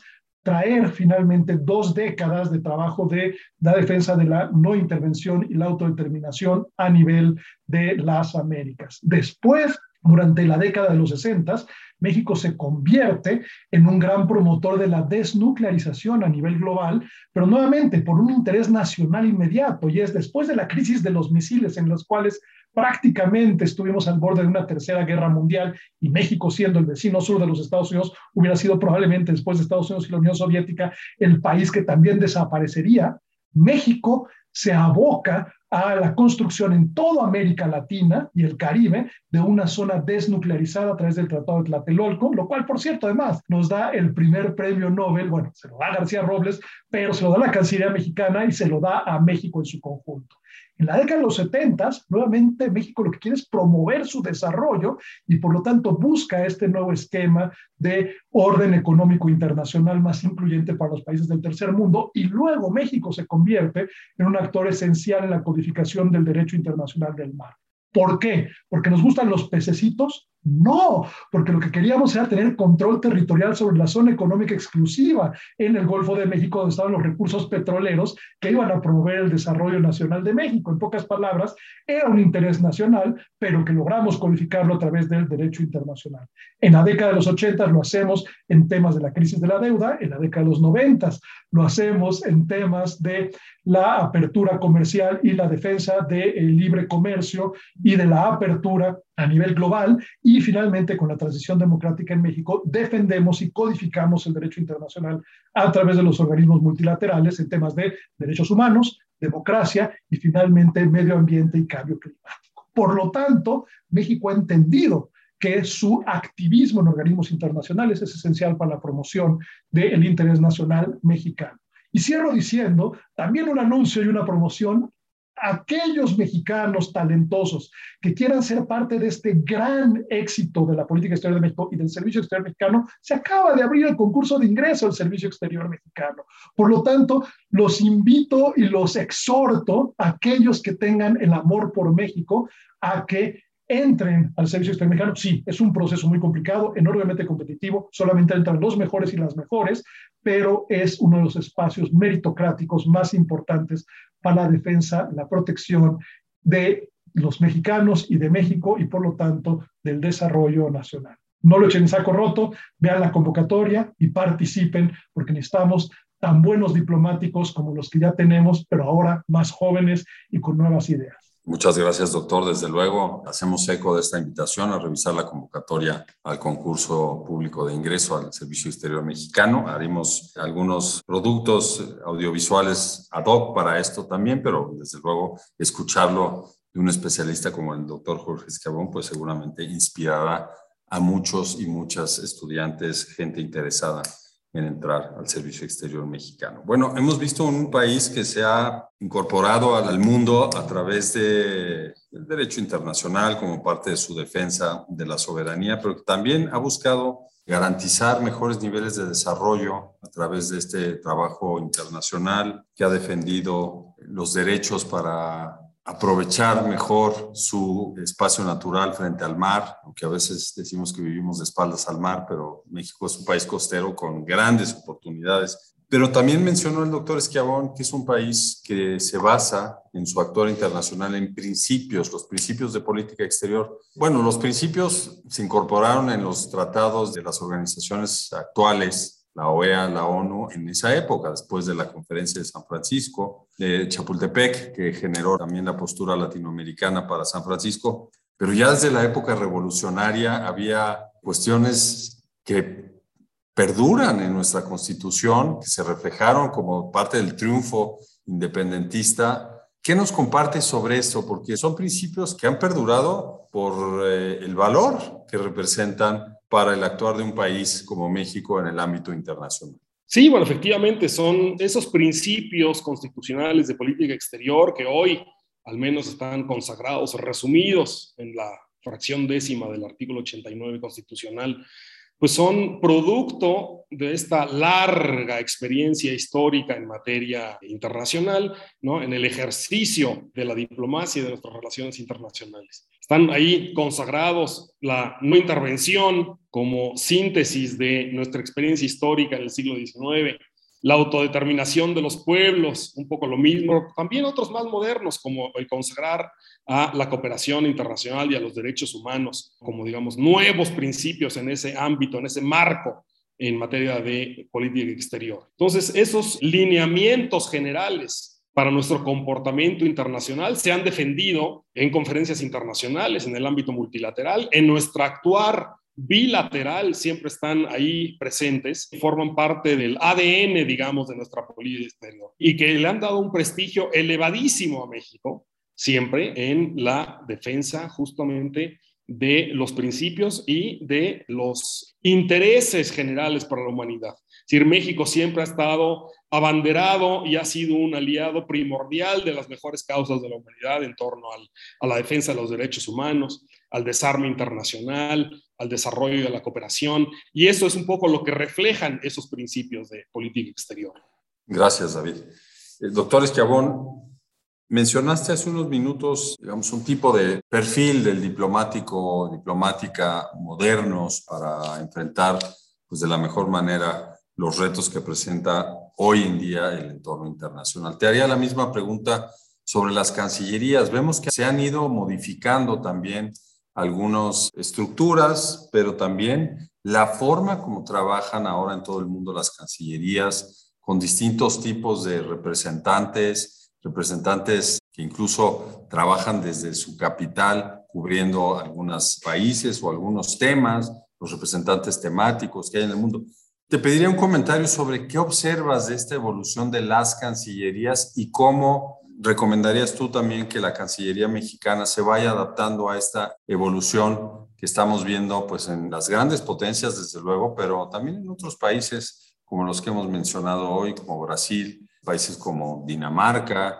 traer 0.49 0.89
finalmente 0.89 1.57
dos 1.57 1.93
décadas 1.93 2.51
de 2.51 2.59
trabajo 2.59 3.07
de 3.07 3.35
la 3.59 3.75
defensa 3.75 4.15
de 4.15 4.25
la 4.25 4.49
no 4.51 4.73
intervención 4.73 5.45
y 5.47 5.53
la 5.53 5.65
autodeterminación 5.65 6.65
a 6.75 6.89
nivel 6.89 7.39
de 7.67 7.97
las 7.97 8.35
Américas. 8.35 8.97
Después, 9.03 9.77
durante 10.01 10.47
la 10.47 10.57
década 10.57 10.89
de 10.89 10.97
los 10.97 11.11
60, 11.11 11.55
México 11.99 12.35
se 12.35 12.57
convierte 12.57 13.43
en 13.69 13.85
un 13.85 13.99
gran 13.99 14.27
promotor 14.27 14.79
de 14.79 14.87
la 14.87 15.03
desnuclearización 15.03 16.23
a 16.23 16.29
nivel 16.29 16.57
global, 16.57 17.07
pero 17.31 17.45
nuevamente 17.45 18.01
por 18.01 18.19
un 18.19 18.31
interés 18.31 18.71
nacional 18.71 19.27
inmediato, 19.27 19.87
y 19.87 19.99
es 19.99 20.15
después 20.15 20.47
de 20.47 20.55
la 20.55 20.67
crisis 20.67 21.03
de 21.03 21.11
los 21.11 21.31
misiles 21.31 21.77
en 21.77 21.89
los 21.89 22.05
cuales 22.05 22.41
prácticamente 22.73 23.65
estuvimos 23.65 24.07
al 24.07 24.19
borde 24.19 24.41
de 24.41 24.47
una 24.47 24.65
tercera 24.65 25.03
guerra 25.03 25.29
mundial 25.29 25.77
y 25.99 26.09
México 26.09 26.49
siendo 26.51 26.79
el 26.79 26.85
vecino 26.85 27.21
sur 27.21 27.39
de 27.39 27.47
los 27.47 27.59
Estados 27.59 27.91
Unidos 27.91 28.13
hubiera 28.33 28.55
sido 28.55 28.79
probablemente 28.79 29.31
después 29.31 29.57
de 29.57 29.63
Estados 29.63 29.89
Unidos 29.89 30.07
y 30.07 30.11
la 30.11 30.17
Unión 30.19 30.35
Soviética 30.35 30.93
el 31.17 31.41
país 31.41 31.71
que 31.71 31.83
también 31.83 32.19
desaparecería, 32.19 33.17
México 33.53 34.27
se 34.51 34.73
aboca 34.73 35.53
a 35.71 35.95
la 35.95 36.15
construcción 36.15 36.73
en 36.73 36.93
toda 36.93 37.25
América 37.25 37.67
Latina 37.67 38.29
y 38.33 38.43
el 38.43 38.57
Caribe 38.57 39.11
de 39.29 39.39
una 39.39 39.67
zona 39.67 40.01
desnuclearizada 40.01 40.93
a 40.93 40.97
través 40.97 41.15
del 41.15 41.27
Tratado 41.27 41.59
de 41.59 41.65
Tlatelolco, 41.65 42.33
lo 42.33 42.47
cual, 42.47 42.65
por 42.65 42.79
cierto, 42.79 43.05
además 43.05 43.43
nos 43.47 43.69
da 43.69 43.91
el 43.91 44.13
primer 44.13 44.55
premio 44.55 44.89
Nobel, 44.89 45.29
bueno, 45.29 45.51
se 45.53 45.67
lo 45.67 45.77
da 45.77 45.93
García 45.93 46.23
Robles, 46.23 46.59
pero 46.89 47.13
se 47.13 47.23
lo 47.23 47.31
da 47.31 47.37
la 47.37 47.51
Cancillería 47.51 47.91
mexicana 47.91 48.45
y 48.45 48.51
se 48.51 48.67
lo 48.67 48.79
da 48.79 49.03
a 49.05 49.19
México 49.19 49.59
en 49.59 49.65
su 49.65 49.79
conjunto. 49.79 50.35
En 50.79 50.85
la 50.85 50.95
década 50.95 51.17
de 51.17 51.25
los 51.25 51.35
70, 51.35 51.89
nuevamente 52.07 52.71
México 52.71 53.03
lo 53.03 53.11
que 53.11 53.19
quiere 53.19 53.35
es 53.35 53.45
promover 53.45 54.07
su 54.07 54.21
desarrollo 54.21 54.97
y 55.27 55.35
por 55.35 55.53
lo 55.53 55.61
tanto 55.61 55.97
busca 55.97 56.45
este 56.45 56.69
nuevo 56.69 56.93
esquema 56.93 57.51
de 57.77 58.15
orden 58.31 58.73
económico 58.73 59.27
internacional 59.27 60.01
más 60.01 60.23
incluyente 60.23 60.75
para 60.75 60.91
los 60.91 61.03
países 61.03 61.27
del 61.27 61.41
tercer 61.41 61.73
mundo 61.73 62.11
y 62.13 62.23
luego 62.23 62.71
México 62.71 63.11
se 63.11 63.27
convierte 63.27 63.89
en 64.17 64.27
un 64.27 64.37
actor 64.37 64.69
esencial 64.69 65.25
en 65.25 65.31
la 65.31 65.43
codificación 65.43 66.11
del 66.11 66.23
derecho 66.23 66.55
internacional 66.55 67.13
del 67.13 67.33
mar. 67.33 67.53
¿Por 67.91 68.17
qué? 68.17 68.47
¿Porque 68.69 68.89
nos 68.89 69.01
gustan 69.01 69.29
los 69.29 69.49
pececitos? 69.49 70.28
No, 70.43 71.05
porque 71.31 71.51
lo 71.51 71.59
que 71.59 71.71
queríamos 71.71 72.15
era 72.15 72.29
tener 72.29 72.55
control 72.55 73.01
territorial 73.01 73.55
sobre 73.55 73.77
la 73.77 73.87
zona 73.87 74.11
económica 74.11 74.53
exclusiva 74.53 75.33
en 75.57 75.75
el 75.75 75.85
Golfo 75.85 76.15
de 76.15 76.25
México, 76.25 76.59
donde 76.59 76.71
estaban 76.71 76.93
los 76.93 77.03
recursos 77.03 77.47
petroleros 77.47 78.15
que 78.39 78.51
iban 78.51 78.71
a 78.71 78.81
promover 78.81 79.19
el 79.19 79.29
desarrollo 79.29 79.79
nacional 79.81 80.23
de 80.23 80.33
México. 80.33 80.71
En 80.71 80.79
pocas 80.79 81.05
palabras, 81.05 81.55
era 81.85 82.07
un 82.07 82.19
interés 82.19 82.61
nacional, 82.61 83.21
pero 83.37 83.65
que 83.65 83.73
logramos 83.73 84.17
codificarlo 84.17 84.75
a 84.75 84.79
través 84.79 85.09
del 85.09 85.27
derecho 85.27 85.61
internacional. 85.61 86.25
En 86.61 86.73
la 86.73 86.83
década 86.83 87.11
de 87.11 87.17
los 87.17 87.27
80 87.27 87.67
lo 87.67 87.81
hacemos 87.81 88.25
en 88.47 88.67
temas 88.67 88.95
de 88.95 89.01
la 89.01 89.11
crisis 89.11 89.41
de 89.41 89.47
la 89.47 89.59
deuda, 89.59 89.97
en 89.99 90.11
la 90.11 90.17
década 90.17 90.45
de 90.45 90.51
los 90.51 90.61
90 90.61 91.09
lo 91.51 91.63
hacemos 91.63 92.25
en 92.25 92.47
temas 92.47 93.01
de 93.01 93.31
la 93.63 93.97
apertura 93.97 94.59
comercial 94.59 95.19
y 95.23 95.31
la 95.31 95.47
defensa 95.47 96.05
del 96.07 96.55
libre 96.55 96.87
comercio 96.87 97.53
y 97.83 97.95
de 97.95 98.05
la 98.05 98.33
apertura 98.33 98.97
a 99.15 99.27
nivel 99.27 99.53
global 99.53 100.03
finalmente 100.39 100.95
con 100.95 101.07
la 101.07 101.17
transición 101.17 101.57
democrática 101.57 102.13
en 102.13 102.21
México 102.21 102.61
defendemos 102.65 103.41
y 103.41 103.51
codificamos 103.51 104.27
el 104.27 104.33
derecho 104.33 104.59
internacional 104.59 105.21
a 105.53 105.71
través 105.71 105.97
de 105.97 106.03
los 106.03 106.19
organismos 106.19 106.61
multilaterales 106.61 107.39
en 107.39 107.49
temas 107.49 107.75
de 107.75 107.93
derechos 108.17 108.51
humanos, 108.51 108.99
democracia 109.19 109.91
y 110.09 110.17
finalmente 110.17 110.85
medio 110.85 111.17
ambiente 111.17 111.57
y 111.57 111.65
cambio 111.65 111.99
climático. 111.99 112.69
Por 112.73 112.95
lo 112.95 113.11
tanto, 113.11 113.65
México 113.89 114.29
ha 114.29 114.33
entendido 114.33 115.11
que 115.39 115.63
su 115.63 116.03
activismo 116.05 116.81
en 116.81 116.89
organismos 116.89 117.31
internacionales 117.31 118.01
es 118.01 118.13
esencial 118.13 118.57
para 118.57 118.71
la 118.71 118.81
promoción 118.81 119.39
del 119.71 120.05
interés 120.05 120.39
nacional 120.41 120.99
mexicano. 121.01 121.57
Y 121.91 121.99
cierro 121.99 122.33
diciendo 122.33 122.97
también 123.15 123.49
un 123.49 123.57
anuncio 123.57 124.03
y 124.03 124.07
una 124.07 124.25
promoción 124.25 124.91
aquellos 125.35 126.17
mexicanos 126.17 126.91
talentosos 126.91 127.71
que 128.01 128.13
quieran 128.13 128.43
ser 128.43 128.65
parte 128.65 128.99
de 128.99 129.07
este 129.07 129.33
gran 129.43 130.05
éxito 130.09 130.65
de 130.65 130.75
la 130.75 130.85
política 130.85 131.13
exterior 131.13 131.39
de 131.39 131.47
México 131.47 131.69
y 131.71 131.77
del 131.77 131.89
Servicio 131.89 132.21
Exterior 132.21 132.43
Mexicano, 132.43 132.87
se 133.01 133.13
acaba 133.13 133.55
de 133.55 133.63
abrir 133.63 133.85
el 133.85 133.95
concurso 133.95 134.37
de 134.37 134.45
ingreso 134.45 134.85
al 134.85 134.93
Servicio 134.93 135.27
Exterior 135.29 135.69
Mexicano. 135.69 136.23
Por 136.55 136.69
lo 136.69 136.83
tanto, 136.83 137.25
los 137.51 137.81
invito 137.81 138.53
y 138.55 138.63
los 138.63 138.95
exhorto 138.95 139.95
a 139.97 140.09
aquellos 140.09 140.61
que 140.61 140.73
tengan 140.73 141.17
el 141.21 141.33
amor 141.33 141.71
por 141.71 141.93
México 141.93 142.49
a 142.81 143.05
que 143.05 143.43
entren 143.69 144.33
al 144.35 144.47
servicio 144.47 144.73
exterior 144.73 144.89
mexicano. 144.89 145.15
Sí, 145.15 145.43
es 145.45 145.61
un 145.61 145.71
proceso 145.71 146.09
muy 146.09 146.19
complicado, 146.19 146.73
enormemente 146.75 147.25
competitivo, 147.25 147.87
solamente 147.91 148.33
entran 148.33 148.59
los 148.59 148.75
mejores 148.75 149.13
y 149.13 149.17
las 149.17 149.37
mejores, 149.37 149.83
pero 150.21 150.65
es 150.69 150.99
uno 150.99 151.17
de 151.17 151.23
los 151.23 151.35
espacios 151.35 151.93
meritocráticos 151.93 152.87
más 152.87 153.13
importantes 153.13 153.85
para 154.21 154.43
la 154.43 154.49
defensa, 154.49 155.09
la 155.13 155.27
protección 155.27 155.99
de 156.41 156.89
los 157.13 157.41
mexicanos 157.41 158.05
y 158.09 158.17
de 158.17 158.29
México 158.29 158.77
y 158.77 158.85
por 158.85 159.01
lo 159.01 159.13
tanto 159.13 159.65
del 159.83 159.99
desarrollo 159.99 160.69
nacional. 160.69 161.17
No 161.41 161.57
lo 161.57 161.67
echen 161.67 161.83
en 161.83 161.87
saco 161.87 162.11
roto, 162.11 162.51
vean 162.77 162.99
la 162.99 163.11
convocatoria 163.11 163.93
y 163.97 164.07
participen 164.07 164.91
porque 165.13 165.33
necesitamos 165.33 165.89
tan 166.19 166.41
buenos 166.41 166.73
diplomáticos 166.73 167.53
como 167.53 167.73
los 167.73 167.89
que 167.89 167.99
ya 167.99 168.11
tenemos, 168.11 168.65
pero 168.69 168.83
ahora 168.83 169.23
más 169.27 169.51
jóvenes 169.51 170.05
y 170.29 170.39
con 170.39 170.57
nuevas 170.57 170.89
ideas. 170.89 171.18
Muchas 171.49 171.79
gracias, 171.79 172.11
doctor. 172.11 172.45
Desde 172.45 172.69
luego, 172.69 173.23
hacemos 173.25 173.67
eco 173.69 173.95
de 173.95 174.01
esta 174.01 174.19
invitación 174.19 174.71
a 174.71 174.77
revisar 174.77 175.15
la 175.15 175.25
convocatoria 175.25 176.05
al 176.23 176.37
concurso 176.37 177.23
público 177.25 177.65
de 177.65 177.73
ingreso 177.73 178.15
al 178.15 178.31
Servicio 178.31 178.69
Exterior 178.69 179.03
Mexicano. 179.03 179.67
Haremos 179.67 180.31
algunos 180.37 181.01
productos 181.03 181.83
audiovisuales 182.05 183.07
ad 183.09 183.25
hoc 183.25 183.55
para 183.55 183.79
esto 183.79 184.05
también, 184.05 184.43
pero 184.43 184.73
desde 184.77 184.99
luego 184.99 185.39
escucharlo 185.57 186.51
de 186.71 186.81
un 186.81 186.87
especialista 186.87 187.51
como 187.51 187.73
el 187.73 187.87
doctor 187.87 188.19
Jorge 188.19 188.45
Escabón, 188.47 188.91
pues 188.91 189.07
seguramente 189.07 189.63
inspirará 189.63 190.51
a 190.87 190.99
muchos 190.99 191.59
y 191.59 191.65
muchas 191.65 192.19
estudiantes, 192.19 193.05
gente 193.05 193.41
interesada 193.41 194.03
en 194.53 194.65
entrar 194.65 195.13
al 195.17 195.27
servicio 195.27 195.63
exterior 195.65 196.05
mexicano. 196.05 196.63
Bueno, 196.65 196.95
hemos 196.97 197.19
visto 197.19 197.43
un 197.43 197.69
país 197.69 198.09
que 198.09 198.25
se 198.25 198.43
ha 198.43 198.89
incorporado 198.99 199.75
al 199.75 199.99
mundo 199.99 200.49
a 200.55 200.65
través 200.65 201.13
del 201.13 201.93
derecho 202.11 202.59
internacional 202.59 203.37
como 203.37 203.61
parte 203.61 203.91
de 203.91 203.97
su 203.97 204.15
defensa 204.15 204.85
de 204.87 205.05
la 205.05 205.17
soberanía, 205.17 205.79
pero 205.79 205.97
que 205.97 206.03
también 206.03 206.49
ha 206.51 206.57
buscado 206.57 207.19
garantizar 207.45 208.21
mejores 208.21 208.61
niveles 208.61 208.95
de 208.95 209.07
desarrollo 209.07 209.95
a 210.01 210.07
través 210.09 210.49
de 210.49 210.59
este 210.59 210.93
trabajo 210.95 211.59
internacional, 211.59 212.63
que 212.75 212.83
ha 212.83 212.89
defendido 212.89 213.95
los 213.99 214.33
derechos 214.33 214.85
para 214.85 215.59
aprovechar 215.89 216.67
mejor 216.67 217.31
su 217.33 217.95
espacio 218.01 218.43
natural 218.43 218.93
frente 218.93 219.23
al 219.23 219.35
mar, 219.35 219.77
aunque 219.83 220.05
a 220.05 220.09
veces 220.09 220.53
decimos 220.55 220.93
que 220.93 221.01
vivimos 221.01 221.39
de 221.39 221.45
espaldas 221.45 221.89
al 221.89 221.99
mar, 221.99 222.25
pero 222.29 222.63
México 222.69 223.07
es 223.07 223.17
un 223.17 223.25
país 223.25 223.43
costero 223.43 223.95
con 223.95 224.23
grandes 224.23 224.71
oportunidades. 224.75 225.75
Pero 225.89 226.11
también 226.11 226.43
mencionó 226.43 226.83
el 226.83 226.91
doctor 226.91 227.17
Esquiabón 227.17 227.73
que 227.73 227.81
es 227.81 227.91
un 227.91 228.05
país 228.05 228.61
que 228.63 228.99
se 228.99 229.17
basa 229.17 229.81
en 229.91 230.05
su 230.05 230.21
actor 230.21 230.47
internacional 230.47 231.15
en 231.15 231.33
principios, 231.33 232.11
los 232.11 232.25
principios 232.25 232.71
de 232.71 232.81
política 232.81 233.23
exterior. 233.23 233.79
Bueno, 233.95 234.21
los 234.21 234.37
principios 234.37 235.23
se 235.27 235.43
incorporaron 235.43 236.11
en 236.11 236.23
los 236.23 236.51
tratados 236.51 237.15
de 237.15 237.23
las 237.23 237.41
organizaciones 237.41 238.31
actuales 238.31 239.18
la 239.39 239.47
OEA, 239.47 239.87
la 239.87 240.05
ONU, 240.05 240.49
en 240.51 240.67
esa 240.67 240.93
época, 240.93 241.31
después 241.31 241.65
de 241.65 241.73
la 241.73 241.89
conferencia 241.89 242.41
de 242.41 242.45
San 242.45 242.65
Francisco, 242.65 243.47
de 243.57 243.87
Chapultepec, 243.87 244.75
que 244.75 244.91
generó 244.91 245.37
también 245.37 245.63
la 245.63 245.77
postura 245.77 246.13
latinoamericana 246.13 247.07
para 247.07 247.23
San 247.23 247.41
Francisco. 247.45 248.11
Pero 248.35 248.51
ya 248.51 248.71
desde 248.71 248.91
la 248.91 249.01
época 249.01 249.35
revolucionaria 249.35 250.45
había 250.45 251.05
cuestiones 251.21 252.21
que 252.43 253.01
perduran 253.53 254.19
en 254.19 254.33
nuestra 254.33 254.65
constitución, 254.65 255.61
que 255.61 255.67
se 255.67 255.83
reflejaron 255.83 256.49
como 256.49 256.91
parte 256.91 257.15
del 257.15 257.37
triunfo 257.37 257.97
independentista. 258.25 259.67
¿Qué 259.81 259.95
nos 259.95 260.11
comparte 260.11 260.61
sobre 260.61 260.97
esto? 260.97 261.25
Porque 261.25 261.55
son 261.55 261.75
principios 261.75 262.35
que 262.35 262.45
han 262.45 262.59
perdurado 262.59 263.47
por 263.53 264.05
eh, 264.05 264.39
el 264.41 264.53
valor 264.53 265.25
que 265.29 265.37
representan 265.37 266.35
para 266.49 266.73
el 266.73 266.83
actuar 266.83 267.15
de 267.15 267.23
un 267.23 267.33
país 267.33 267.83
como 267.85 268.09
México 268.09 268.59
en 268.59 268.67
el 268.67 268.79
ámbito 268.79 269.13
internacional. 269.13 269.79
Sí, 270.05 270.27
bueno, 270.27 270.43
efectivamente 270.43 271.07
son 271.07 271.55
esos 271.59 271.85
principios 271.85 272.81
constitucionales 272.81 273.67
de 273.67 273.75
política 273.75 274.13
exterior 274.13 274.73
que 274.73 274.85
hoy 274.85 275.23
al 275.65 275.77
menos 275.77 276.07
están 276.07 276.47
consagrados, 276.47 277.13
resumidos 277.13 278.15
en 278.17 278.35
la 278.35 278.49
fracción 278.81 279.27
décima 279.27 279.67
del 279.69 279.85
artículo 279.85 280.21
89 280.21 280.81
constitucional 280.81 281.63
pues 282.19 282.33
son 282.33 282.79
producto 282.81 283.79
de 283.89 284.13
esta 284.13 284.45
larga 284.45 285.39
experiencia 285.39 286.13
histórica 286.13 286.75
en 286.75 286.85
materia 286.85 287.57
internacional, 287.61 288.53
¿no? 288.81 289.01
en 289.01 289.13
el 289.13 289.25
ejercicio 289.25 290.29
de 290.35 290.45
la 290.45 290.53
diplomacia 290.53 291.21
y 291.21 291.23
de 291.23 291.29
nuestras 291.29 291.55
relaciones 291.55 291.99
internacionales. 291.99 292.87
Están 293.01 293.31
ahí 293.31 293.73
consagrados 293.73 294.75
la 294.81 295.17
no 295.21 295.35
intervención 295.35 296.37
como 296.51 296.95
síntesis 296.97 297.77
de 297.77 298.11
nuestra 298.13 298.41
experiencia 298.41 298.85
histórica 298.85 299.35
en 299.37 299.43
el 299.43 299.49
siglo 299.49 299.75
XIX, 299.75 300.37
la 300.81 300.93
autodeterminación 300.93 301.93
de 301.93 302.01
los 302.01 302.17
pueblos, 302.17 302.93
un 302.95 303.07
poco 303.07 303.27
lo 303.27 303.37
mismo, 303.37 303.87
también 303.95 304.25
otros 304.25 304.49
más 304.51 304.63
modernos 304.65 305.19
como 305.19 305.51
el 305.55 305.67
consagrar 305.67 306.31
a 306.65 306.91
la 306.95 307.09
cooperación 307.09 307.65
internacional 307.65 308.31
y 308.31 308.35
a 308.35 308.39
los 308.39 308.55
derechos 308.55 308.93
humanos 308.95 309.55
como, 309.59 309.83
digamos, 309.85 310.17
nuevos 310.17 310.69
principios 310.69 311.35
en 311.37 311.49
ese 311.49 311.77
ámbito, 311.77 312.19
en 312.19 312.27
ese 312.27 312.41
marco 312.41 313.05
en 313.37 313.57
materia 313.57 313.99
de 314.01 314.47
política 314.51 314.91
exterior. 314.91 315.47
Entonces, 315.51 315.95
esos 315.95 316.41
lineamientos 316.41 317.49
generales 317.49 318.43
para 318.53 318.71
nuestro 318.71 319.03
comportamiento 319.03 319.85
internacional 319.85 320.57
se 320.57 320.71
han 320.71 320.83
defendido 320.83 321.65
en 321.73 321.89
conferencias 321.89 322.41
internacionales, 322.41 323.25
en 323.25 323.35
el 323.35 323.45
ámbito 323.45 323.71
multilateral, 323.71 324.49
en 324.51 324.67
nuestro 324.67 325.03
actuar 325.03 325.78
bilateral 326.07 326.95
siempre 326.95 327.27
están 327.27 327.65
ahí 327.67 328.17
presentes, 328.17 328.89
forman 328.99 329.35
parte 329.35 329.75
del 329.75 329.97
ADN, 329.99 330.65
digamos, 330.65 331.07
de 331.07 331.15
nuestra 331.15 331.45
política 331.45 331.85
exterior 331.85 332.31
y 332.37 332.55
que 332.55 332.73
le 332.73 332.87
han 332.87 332.99
dado 332.99 333.19
un 333.19 333.31
prestigio 333.31 333.91
elevadísimo 333.91 334.83
a 334.83 334.89
México, 334.89 335.45
siempre 335.75 336.33
en 336.51 336.73
la 336.77 337.21
defensa 337.27 337.89
justamente 337.89 338.79
de 339.07 339.49
los 339.53 339.73
principios 339.73 340.43
y 340.45 340.85
de 340.85 341.25
los 341.27 341.97
intereses 342.03 342.91
generales 342.91 343.43
para 343.43 343.63
la 343.63 343.69
humanidad. 343.69 344.15
Decir, 344.49 344.65
México 344.65 345.05
siempre 345.05 345.43
ha 345.43 345.45
estado 345.45 346.09
abanderado 346.31 347.23
y 347.23 347.35
ha 347.35 347.45
sido 347.45 347.75
un 347.75 347.93
aliado 347.93 348.47
primordial 348.47 349.23
de 349.23 349.31
las 349.31 349.47
mejores 349.47 349.83
causas 349.83 350.23
de 350.23 350.29
la 350.29 350.37
humanidad 350.37 350.81
en 350.81 350.95
torno 350.95 351.27
a 351.79 351.85
la 351.85 351.95
defensa 351.97 352.33
de 352.33 352.41
los 352.41 352.49
derechos 352.49 352.87
humanos, 352.87 353.45
al 353.69 353.83
desarme 353.83 354.27
internacional, 354.27 355.29
al 355.55 355.69
desarrollo 355.69 356.23
de 356.23 356.31
la 356.31 356.41
cooperación. 356.41 357.07
Y 357.31 357.45
eso 357.45 357.67
es 357.67 357.75
un 357.75 357.85
poco 357.85 358.07
lo 358.07 358.23
que 358.23 358.31
reflejan 358.31 358.99
esos 359.03 359.29
principios 359.29 359.89
de 359.89 360.05
política 360.11 360.49
exterior. 360.49 360.93
Gracias, 361.45 361.93
David. 361.93 362.15
Eh, 362.15 362.89
doctor 362.91 363.23
Esquiabón, 363.23 364.17
mencionaste 364.69 365.31
hace 365.31 365.51
unos 365.51 365.69
minutos, 365.69 366.35
digamos, 366.39 366.73
un 366.73 366.83
tipo 366.83 367.15
de 367.15 367.41
perfil 367.47 368.03
del 368.03 368.19
diplomático, 368.19 369.29
diplomática 369.31 370.29
modernos 370.39 371.21
para 371.21 371.79
enfrentar, 371.79 372.39
pues, 372.87 373.01
de 373.01 373.07
la 373.07 373.19
mejor 373.19 373.47
manera 373.47 374.08
los 374.39 374.57
retos 374.57 374.89
que 374.89 375.01
presenta 375.01 375.77
hoy 375.97 376.23
en 376.23 376.39
día 376.39 376.71
el 376.71 376.91
entorno 376.91 377.27
internacional. 377.27 377.97
Te 377.97 378.07
haría 378.07 378.25
la 378.25 378.37
misma 378.37 378.71
pregunta 378.71 379.29
sobre 379.65 379.93
las 379.93 380.13
cancillerías. 380.13 380.89
Vemos 380.91 381.19
que 381.19 381.29
se 381.29 381.43
han 381.43 381.59
ido 381.59 381.89
modificando 381.89 382.79
también 382.79 383.33
algunas 383.75 384.49
estructuras, 384.55 385.67
pero 385.73 385.97
también 385.97 386.71
la 386.83 387.07
forma 387.07 387.61
como 387.61 387.83
trabajan 387.83 388.47
ahora 388.47 388.75
en 388.75 388.83
todo 388.83 389.01
el 389.01 389.07
mundo 389.07 389.33
las 389.33 389.51
cancillerías, 389.51 390.71
con 390.79 390.99
distintos 390.99 391.61
tipos 391.61 392.05
de 392.05 392.21
representantes, 392.21 393.73
representantes 393.81 394.79
que 394.93 395.01
incluso 395.01 395.85
trabajan 395.89 396.41
desde 396.41 396.73
su 396.75 396.95
capital 396.95 397.81
cubriendo 397.89 398.57
algunos 398.57 399.19
países 399.21 399.83
o 399.83 399.89
algunos 399.89 400.39
temas, 400.39 400.89
los 401.19 401.29
representantes 401.29 401.99
temáticos 401.99 402.69
que 402.69 402.77
hay 402.77 402.85
en 402.85 402.91
el 402.91 402.95
mundo. 402.95 403.25
Te 403.69 403.77
pediría 403.77 404.09
un 404.09 404.15
comentario 404.15 404.67
sobre 404.67 405.07
qué 405.07 405.19
observas 405.19 405.85
de 405.87 405.93
esta 405.93 406.15
evolución 406.15 406.71
de 406.71 406.81
las 406.81 407.13
cancillerías 407.13 408.13
y 408.15 408.31
cómo 408.31 408.99
¿recomendarías 409.19 409.93
tú 409.93 410.09
también 410.09 410.47
que 410.47 410.59
la 410.59 410.73
Cancillería 410.73 411.27
mexicana 411.27 411.85
se 411.85 412.01
vaya 412.01 412.31
adaptando 412.31 412.89
a 412.89 412.97
esta 412.97 413.35
evolución 413.45 414.47
que 414.57 414.65
estamos 414.65 415.03
viendo 415.03 415.45
pues, 415.45 415.67
en 415.67 415.91
las 415.91 416.09
grandes 416.09 416.41
potencias, 416.41 416.97
desde 416.97 417.21
luego, 417.21 417.53
pero 417.53 417.89
también 417.89 418.17
en 418.17 418.29
otros 418.29 418.55
países 418.55 419.35
como 419.45 419.63
los 419.63 419.81
que 419.81 419.91
hemos 419.91 420.09
mencionado 420.09 420.69
hoy, 420.69 420.95
como 420.95 421.19
Brasil, 421.21 421.87
países 422.03 422.37
como 422.37 422.83
Dinamarca 422.87 423.79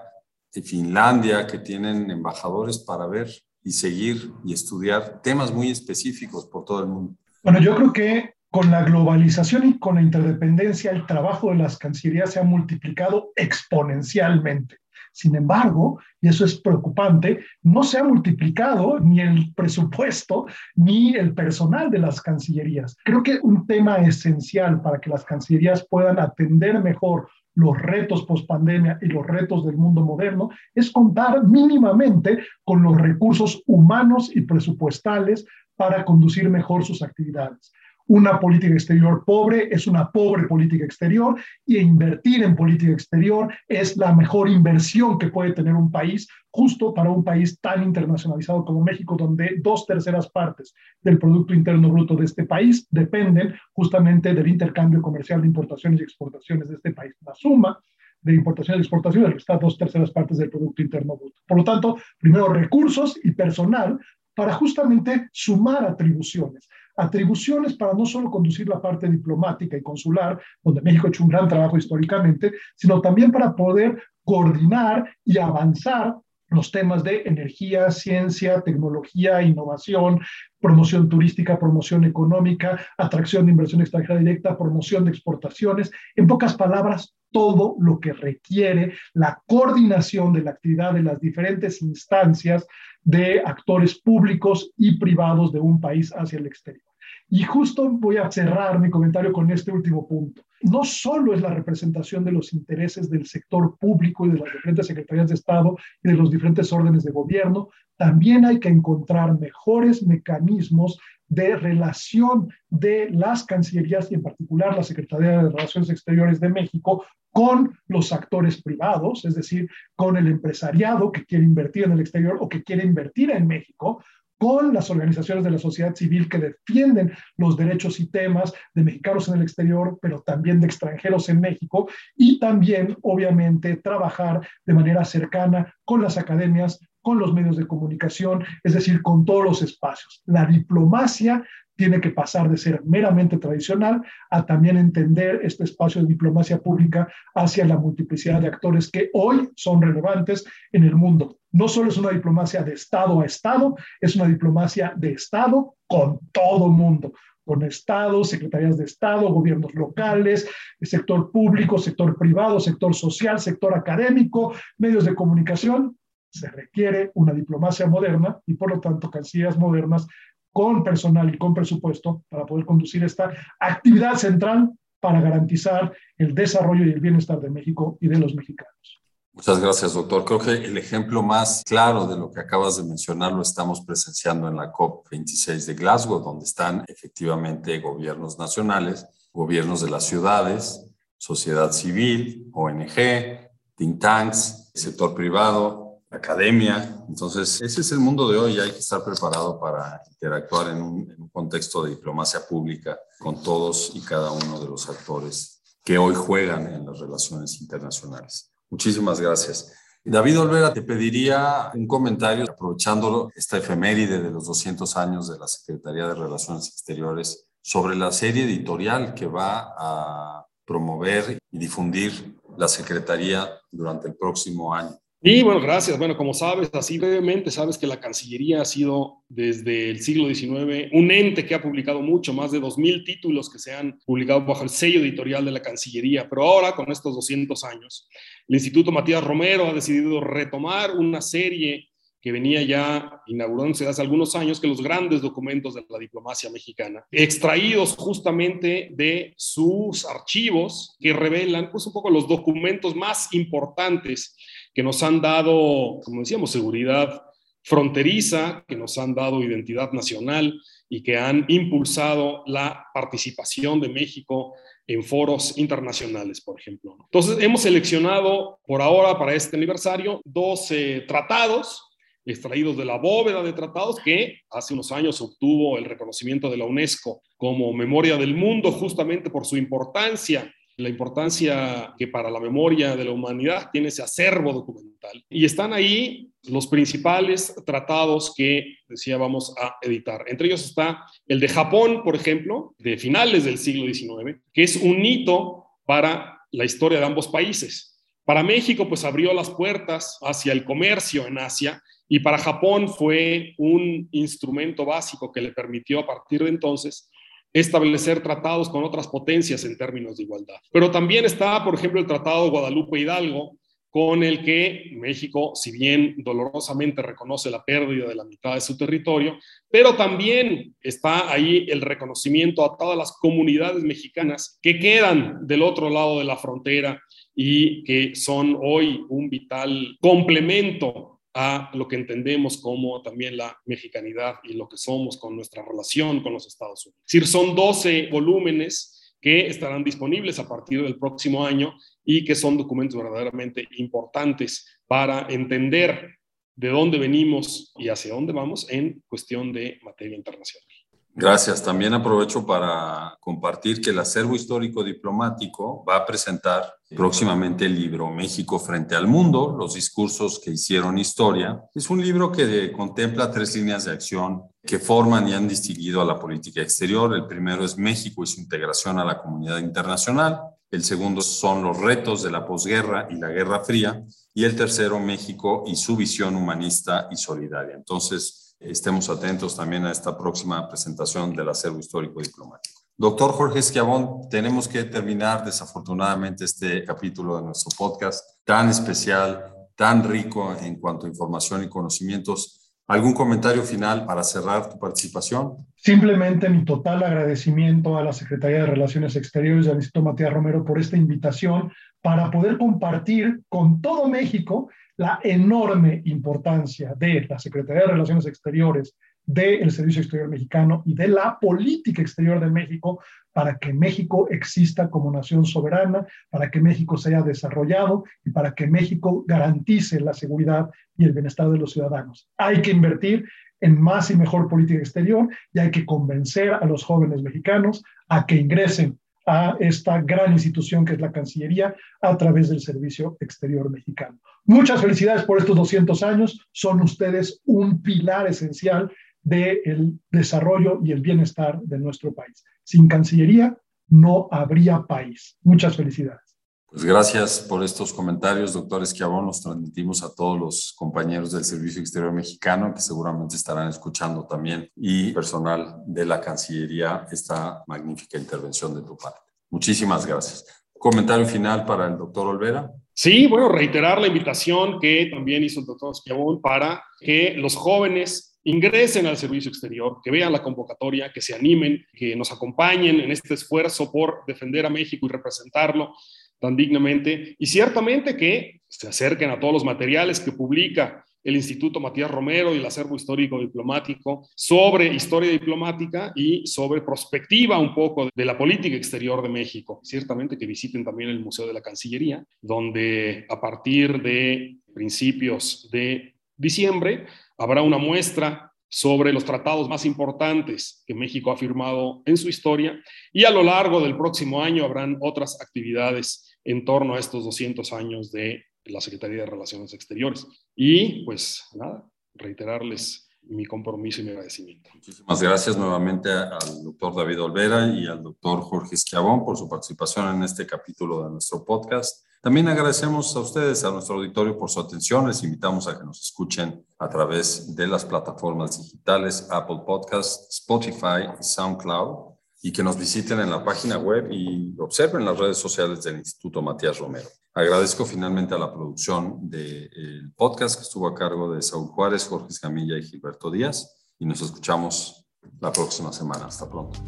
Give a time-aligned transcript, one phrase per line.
[0.53, 3.27] y Finlandia, que tienen embajadores para ver
[3.63, 7.15] y seguir y estudiar temas muy específicos por todo el mundo?
[7.43, 11.77] Bueno, yo creo que con la globalización y con la interdependencia, el trabajo de las
[11.77, 14.77] cancillerías se ha multiplicado exponencialmente.
[15.11, 20.45] Sin embargo, y eso es preocupante, no se ha multiplicado ni el presupuesto
[20.75, 22.95] ni el personal de las cancillerías.
[23.03, 28.47] Creo que un tema esencial para que las cancillerías puedan atender mejor los retos post
[28.47, 34.41] pandemia y los retos del mundo moderno es contar mínimamente con los recursos humanos y
[34.41, 35.45] presupuestales
[35.75, 37.73] para conducir mejor sus actividades.
[38.09, 43.97] Una política exterior pobre es una pobre política exterior y invertir en política exterior es
[43.97, 48.83] la mejor inversión que puede tener un país, justo para un país tan internacionalizado como
[48.83, 54.47] México, donde dos terceras partes del Producto Interno Bruto de este país dependen justamente del
[54.47, 57.13] intercambio comercial de importaciones y exportaciones de este país.
[57.23, 57.79] La suma
[58.21, 61.43] de importaciones y exportaciones está dos terceras partes del Producto Interno Bruto.
[61.47, 63.99] Por lo tanto, primero recursos y personal
[64.33, 66.67] para justamente sumar atribuciones
[66.99, 71.29] atribuciones para no solo conducir la parte diplomática y consular, donde México ha hecho un
[71.29, 76.15] gran trabajo históricamente, sino también para poder coordinar y avanzar
[76.49, 80.19] los temas de energía, ciencia, tecnología, innovación,
[80.59, 85.91] promoción turística, promoción económica, atracción de inversión extranjera directa, promoción de exportaciones.
[86.15, 91.81] En pocas palabras, todo lo que requiere la coordinación de la actividad de las diferentes
[91.81, 92.67] instancias
[93.03, 96.88] de actores públicos y privados de un país hacia el exterior.
[97.29, 100.41] Y justo voy a cerrar mi comentario con este último punto.
[100.61, 104.87] No solo es la representación de los intereses del sector público y de las diferentes
[104.87, 110.05] secretarías de Estado y de los diferentes órdenes de gobierno, también hay que encontrar mejores
[110.05, 116.49] mecanismos de relación de las cancillerías y en particular la Secretaría de Relaciones Exteriores de
[116.49, 121.99] México con los actores privados, es decir, con el empresariado que quiere invertir en el
[121.99, 124.03] exterior o que quiere invertir en México,
[124.39, 129.27] con las organizaciones de la sociedad civil que defienden los derechos y temas de mexicanos
[129.27, 135.03] en el exterior, pero también de extranjeros en México, y también, obviamente, trabajar de manera
[135.03, 140.21] cercana con las academias, con los medios de comunicación, es decir, con todos los espacios.
[140.25, 141.43] La diplomacia
[141.75, 147.07] tiene que pasar de ser meramente tradicional a también entender este espacio de diplomacia pública
[147.35, 151.38] hacia la multiplicidad de actores que hoy son relevantes en el mundo.
[151.51, 156.19] No solo es una diplomacia de Estado a Estado, es una diplomacia de Estado con
[156.31, 160.47] todo mundo, con estados, secretarías de Estado, gobiernos locales,
[160.81, 165.97] sector público, sector privado, sector social, sector académico, medios de comunicación.
[166.31, 170.07] Se requiere una diplomacia moderna y por lo tanto cancillerías modernas
[170.51, 176.85] con personal y con presupuesto para poder conducir esta actividad central para garantizar el desarrollo
[176.85, 178.98] y el bienestar de México y de los mexicanos.
[179.33, 180.25] Muchas gracias, doctor.
[180.25, 184.47] Creo que el ejemplo más claro de lo que acabas de mencionar lo estamos presenciando
[184.47, 190.85] en la COP26 de Glasgow, donde están efectivamente gobiernos nacionales, gobiernos de las ciudades,
[191.17, 197.03] sociedad civil, ONG, think tanks, sector privado, academia.
[197.07, 198.59] Entonces, ese es el mundo de hoy.
[198.59, 204.01] Hay que estar preparado para interactuar en un, contexto de diplomacia pública con todos y
[204.01, 208.51] cada uno de los actores que hoy juegan en las relaciones internacionales.
[208.69, 209.73] Muchísimas gracias.
[210.03, 215.47] David Olvera, te pediría un comentario aprovechando esta efeméride de los 200 años de la
[215.47, 222.67] Secretaría de Relaciones Exteriores sobre la serie editorial que va a promover y difundir la
[222.67, 224.97] Secretaría durante el próximo año.
[225.21, 225.97] Y bueno, gracias.
[225.97, 230.89] Bueno, como sabes, así brevemente, sabes que la Cancillería ha sido desde el siglo XIX
[230.93, 234.63] un ente que ha publicado mucho, más de 2.000 títulos que se han publicado bajo
[234.63, 236.29] el sello editorial de la Cancillería.
[236.29, 238.07] Pero ahora, con estos 200 años,
[238.47, 241.89] el Instituto Matías Romero ha decidido retomar una serie
[242.21, 247.05] que venía ya inaugurándose hace algunos años, que los grandes documentos de la diplomacia mexicana,
[247.11, 254.35] extraídos justamente de sus archivos que revelan pues un poco los documentos más importantes
[254.73, 257.23] que nos han dado, como decíamos, seguridad
[257.63, 264.55] fronteriza, que nos han dado identidad nacional y que han impulsado la participación de México
[264.87, 266.97] en foros internacionales, por ejemplo.
[267.03, 271.85] Entonces, hemos seleccionado por ahora para este aniversario 12 tratados
[272.25, 276.65] extraídos de la bóveda de tratados que hace unos años obtuvo el reconocimiento de la
[276.65, 282.95] UNESCO como memoria del mundo justamente por su importancia la importancia que para la memoria
[282.95, 285.23] de la humanidad tiene ese acervo documental.
[285.29, 290.23] Y están ahí los principales tratados que decía vamos a editar.
[290.27, 294.77] Entre ellos está el de Japón, por ejemplo, de finales del siglo XIX, que es
[294.77, 297.99] un hito para la historia de ambos países.
[298.23, 303.53] Para México, pues abrió las puertas hacia el comercio en Asia y para Japón fue
[303.57, 307.08] un instrumento básico que le permitió a partir de entonces
[307.53, 310.57] establecer tratados con otras potencias en términos de igualdad.
[310.71, 313.57] Pero también está, por ejemplo, el Tratado Guadalupe Hidalgo,
[313.89, 318.77] con el que México, si bien dolorosamente reconoce la pérdida de la mitad de su
[318.77, 319.37] territorio,
[319.69, 325.89] pero también está ahí el reconocimiento a todas las comunidades mexicanas que quedan del otro
[325.89, 327.01] lado de la frontera
[327.33, 334.35] y que son hoy un vital complemento a lo que entendemos como también la mexicanidad
[334.43, 337.03] y lo que somos con nuestra relación con los Estados Unidos.
[337.05, 342.35] Es decir, son 12 volúmenes que estarán disponibles a partir del próximo año y que
[342.35, 346.19] son documentos verdaderamente importantes para entender
[346.55, 350.78] de dónde venimos y hacia dónde vamos en cuestión de materia internacional.
[351.15, 351.61] Gracias.
[351.61, 358.09] También aprovecho para compartir que el acervo histórico diplomático va a presentar próximamente el libro
[358.09, 361.61] México frente al mundo, los discursos que hicieron historia.
[361.75, 366.05] Es un libro que contempla tres líneas de acción que forman y han distinguido a
[366.05, 367.13] la política exterior.
[367.13, 370.39] El primero es México y su integración a la comunidad internacional.
[370.71, 374.03] El segundo son los retos de la posguerra y la Guerra Fría.
[374.33, 377.75] Y el tercero, México y su visión humanista y solidaria.
[377.75, 382.79] Entonces, estemos atentos también a esta próxima presentación del acervo histórico diplomático.
[382.97, 390.03] Doctor Jorge Esquiabón, tenemos que terminar desafortunadamente este capítulo de nuestro podcast tan especial, tan
[390.03, 392.73] rico en cuanto a información y conocimientos.
[392.87, 395.55] ¿Algún comentario final para cerrar tu participación?
[395.75, 400.65] Simplemente mi total agradecimiento a la Secretaría de Relaciones Exteriores y al Instituto Matías Romero
[400.65, 404.69] por esta invitación para poder compartir con todo México
[404.99, 411.07] la enorme importancia de la Secretaría de Relaciones Exteriores, del Servicio Exterior Mexicano y de
[411.07, 416.97] la política exterior de México para que México exista como nación soberana, para que México
[416.97, 422.27] sea desarrollado y para que México garantice la seguridad y el bienestar de los ciudadanos.
[422.37, 423.23] Hay que invertir
[423.61, 428.25] en más y mejor política exterior y hay que convencer a los jóvenes mexicanos a
[428.25, 433.69] que ingresen a esta gran institución que es la Cancillería a través del Servicio Exterior
[433.69, 434.19] Mexicano.
[434.45, 436.47] Muchas felicidades por estos 200 años.
[436.51, 442.43] Son ustedes un pilar esencial del desarrollo y el bienestar de nuestro país.
[442.63, 443.55] Sin Cancillería
[443.87, 445.37] no habría país.
[445.43, 446.28] Muchas felicidades.
[446.71, 449.25] Pues gracias por estos comentarios, doctor Esquiabón.
[449.25, 454.69] Los transmitimos a todos los compañeros del Servicio Exterior Mexicano que seguramente estarán escuchando también
[454.75, 459.19] y personal de la Cancillería esta magnífica intervención de tu parte.
[459.49, 460.45] Muchísimas gracias.
[460.77, 462.71] Comentario final para el doctor Olvera.
[462.93, 468.39] Sí, bueno, reiterar la invitación que también hizo el doctor Esquiabón para que los jóvenes
[468.43, 473.11] ingresen al servicio exterior, que vean la convocatoria, que se animen, que nos acompañen en
[473.11, 475.93] este esfuerzo por defender a México y representarlo
[476.39, 481.79] tan dignamente, y ciertamente que se acerquen a todos los materiales que publica el Instituto
[481.79, 488.09] Matías Romero y el acervo histórico diplomático sobre historia diplomática y sobre prospectiva un poco
[488.13, 489.81] de la política exterior de México.
[489.83, 496.15] Ciertamente que visiten también el Museo de la Cancillería, donde a partir de principios de
[496.37, 497.05] diciembre
[497.37, 502.79] habrá una muestra sobre los tratados más importantes que México ha firmado en su historia
[503.11, 507.73] y a lo largo del próximo año habrán otras actividades en torno a estos 200
[507.73, 510.27] años de la Secretaría de Relaciones Exteriores.
[510.55, 514.69] Y pues nada, reiterarles mi compromiso y mi agradecimiento.
[514.73, 520.15] Muchísimas gracias nuevamente al doctor David Olvera y al doctor Jorge Esquiabón por su participación
[520.15, 522.05] en este capítulo de nuestro podcast.
[522.21, 525.07] También agradecemos a ustedes, a nuestro auditorio, por su atención.
[525.07, 531.07] Les invitamos a que nos escuchen a través de las plataformas digitales Apple Podcasts, Spotify
[531.17, 532.08] y SoundCloud
[532.41, 536.41] y que nos visiten en la página web y observen las redes sociales del Instituto
[536.41, 537.07] Matías Romero.
[537.33, 542.27] Agradezco finalmente a la producción del podcast que estuvo a cargo de Saúl Juárez, Jorge
[542.29, 545.05] Escamilla y Gilberto Díaz y nos escuchamos
[545.39, 546.25] la próxima semana.
[546.25, 546.79] Hasta pronto.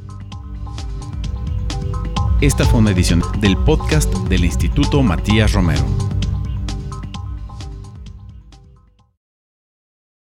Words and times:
Esta 2.42 2.66
fue 2.66 2.80
una 2.80 2.92
edición 2.92 3.22
del 3.40 3.56
podcast 3.58 4.12
del 4.28 4.46
Instituto 4.46 5.04
Matías 5.04 5.54
Romero. 5.54 5.86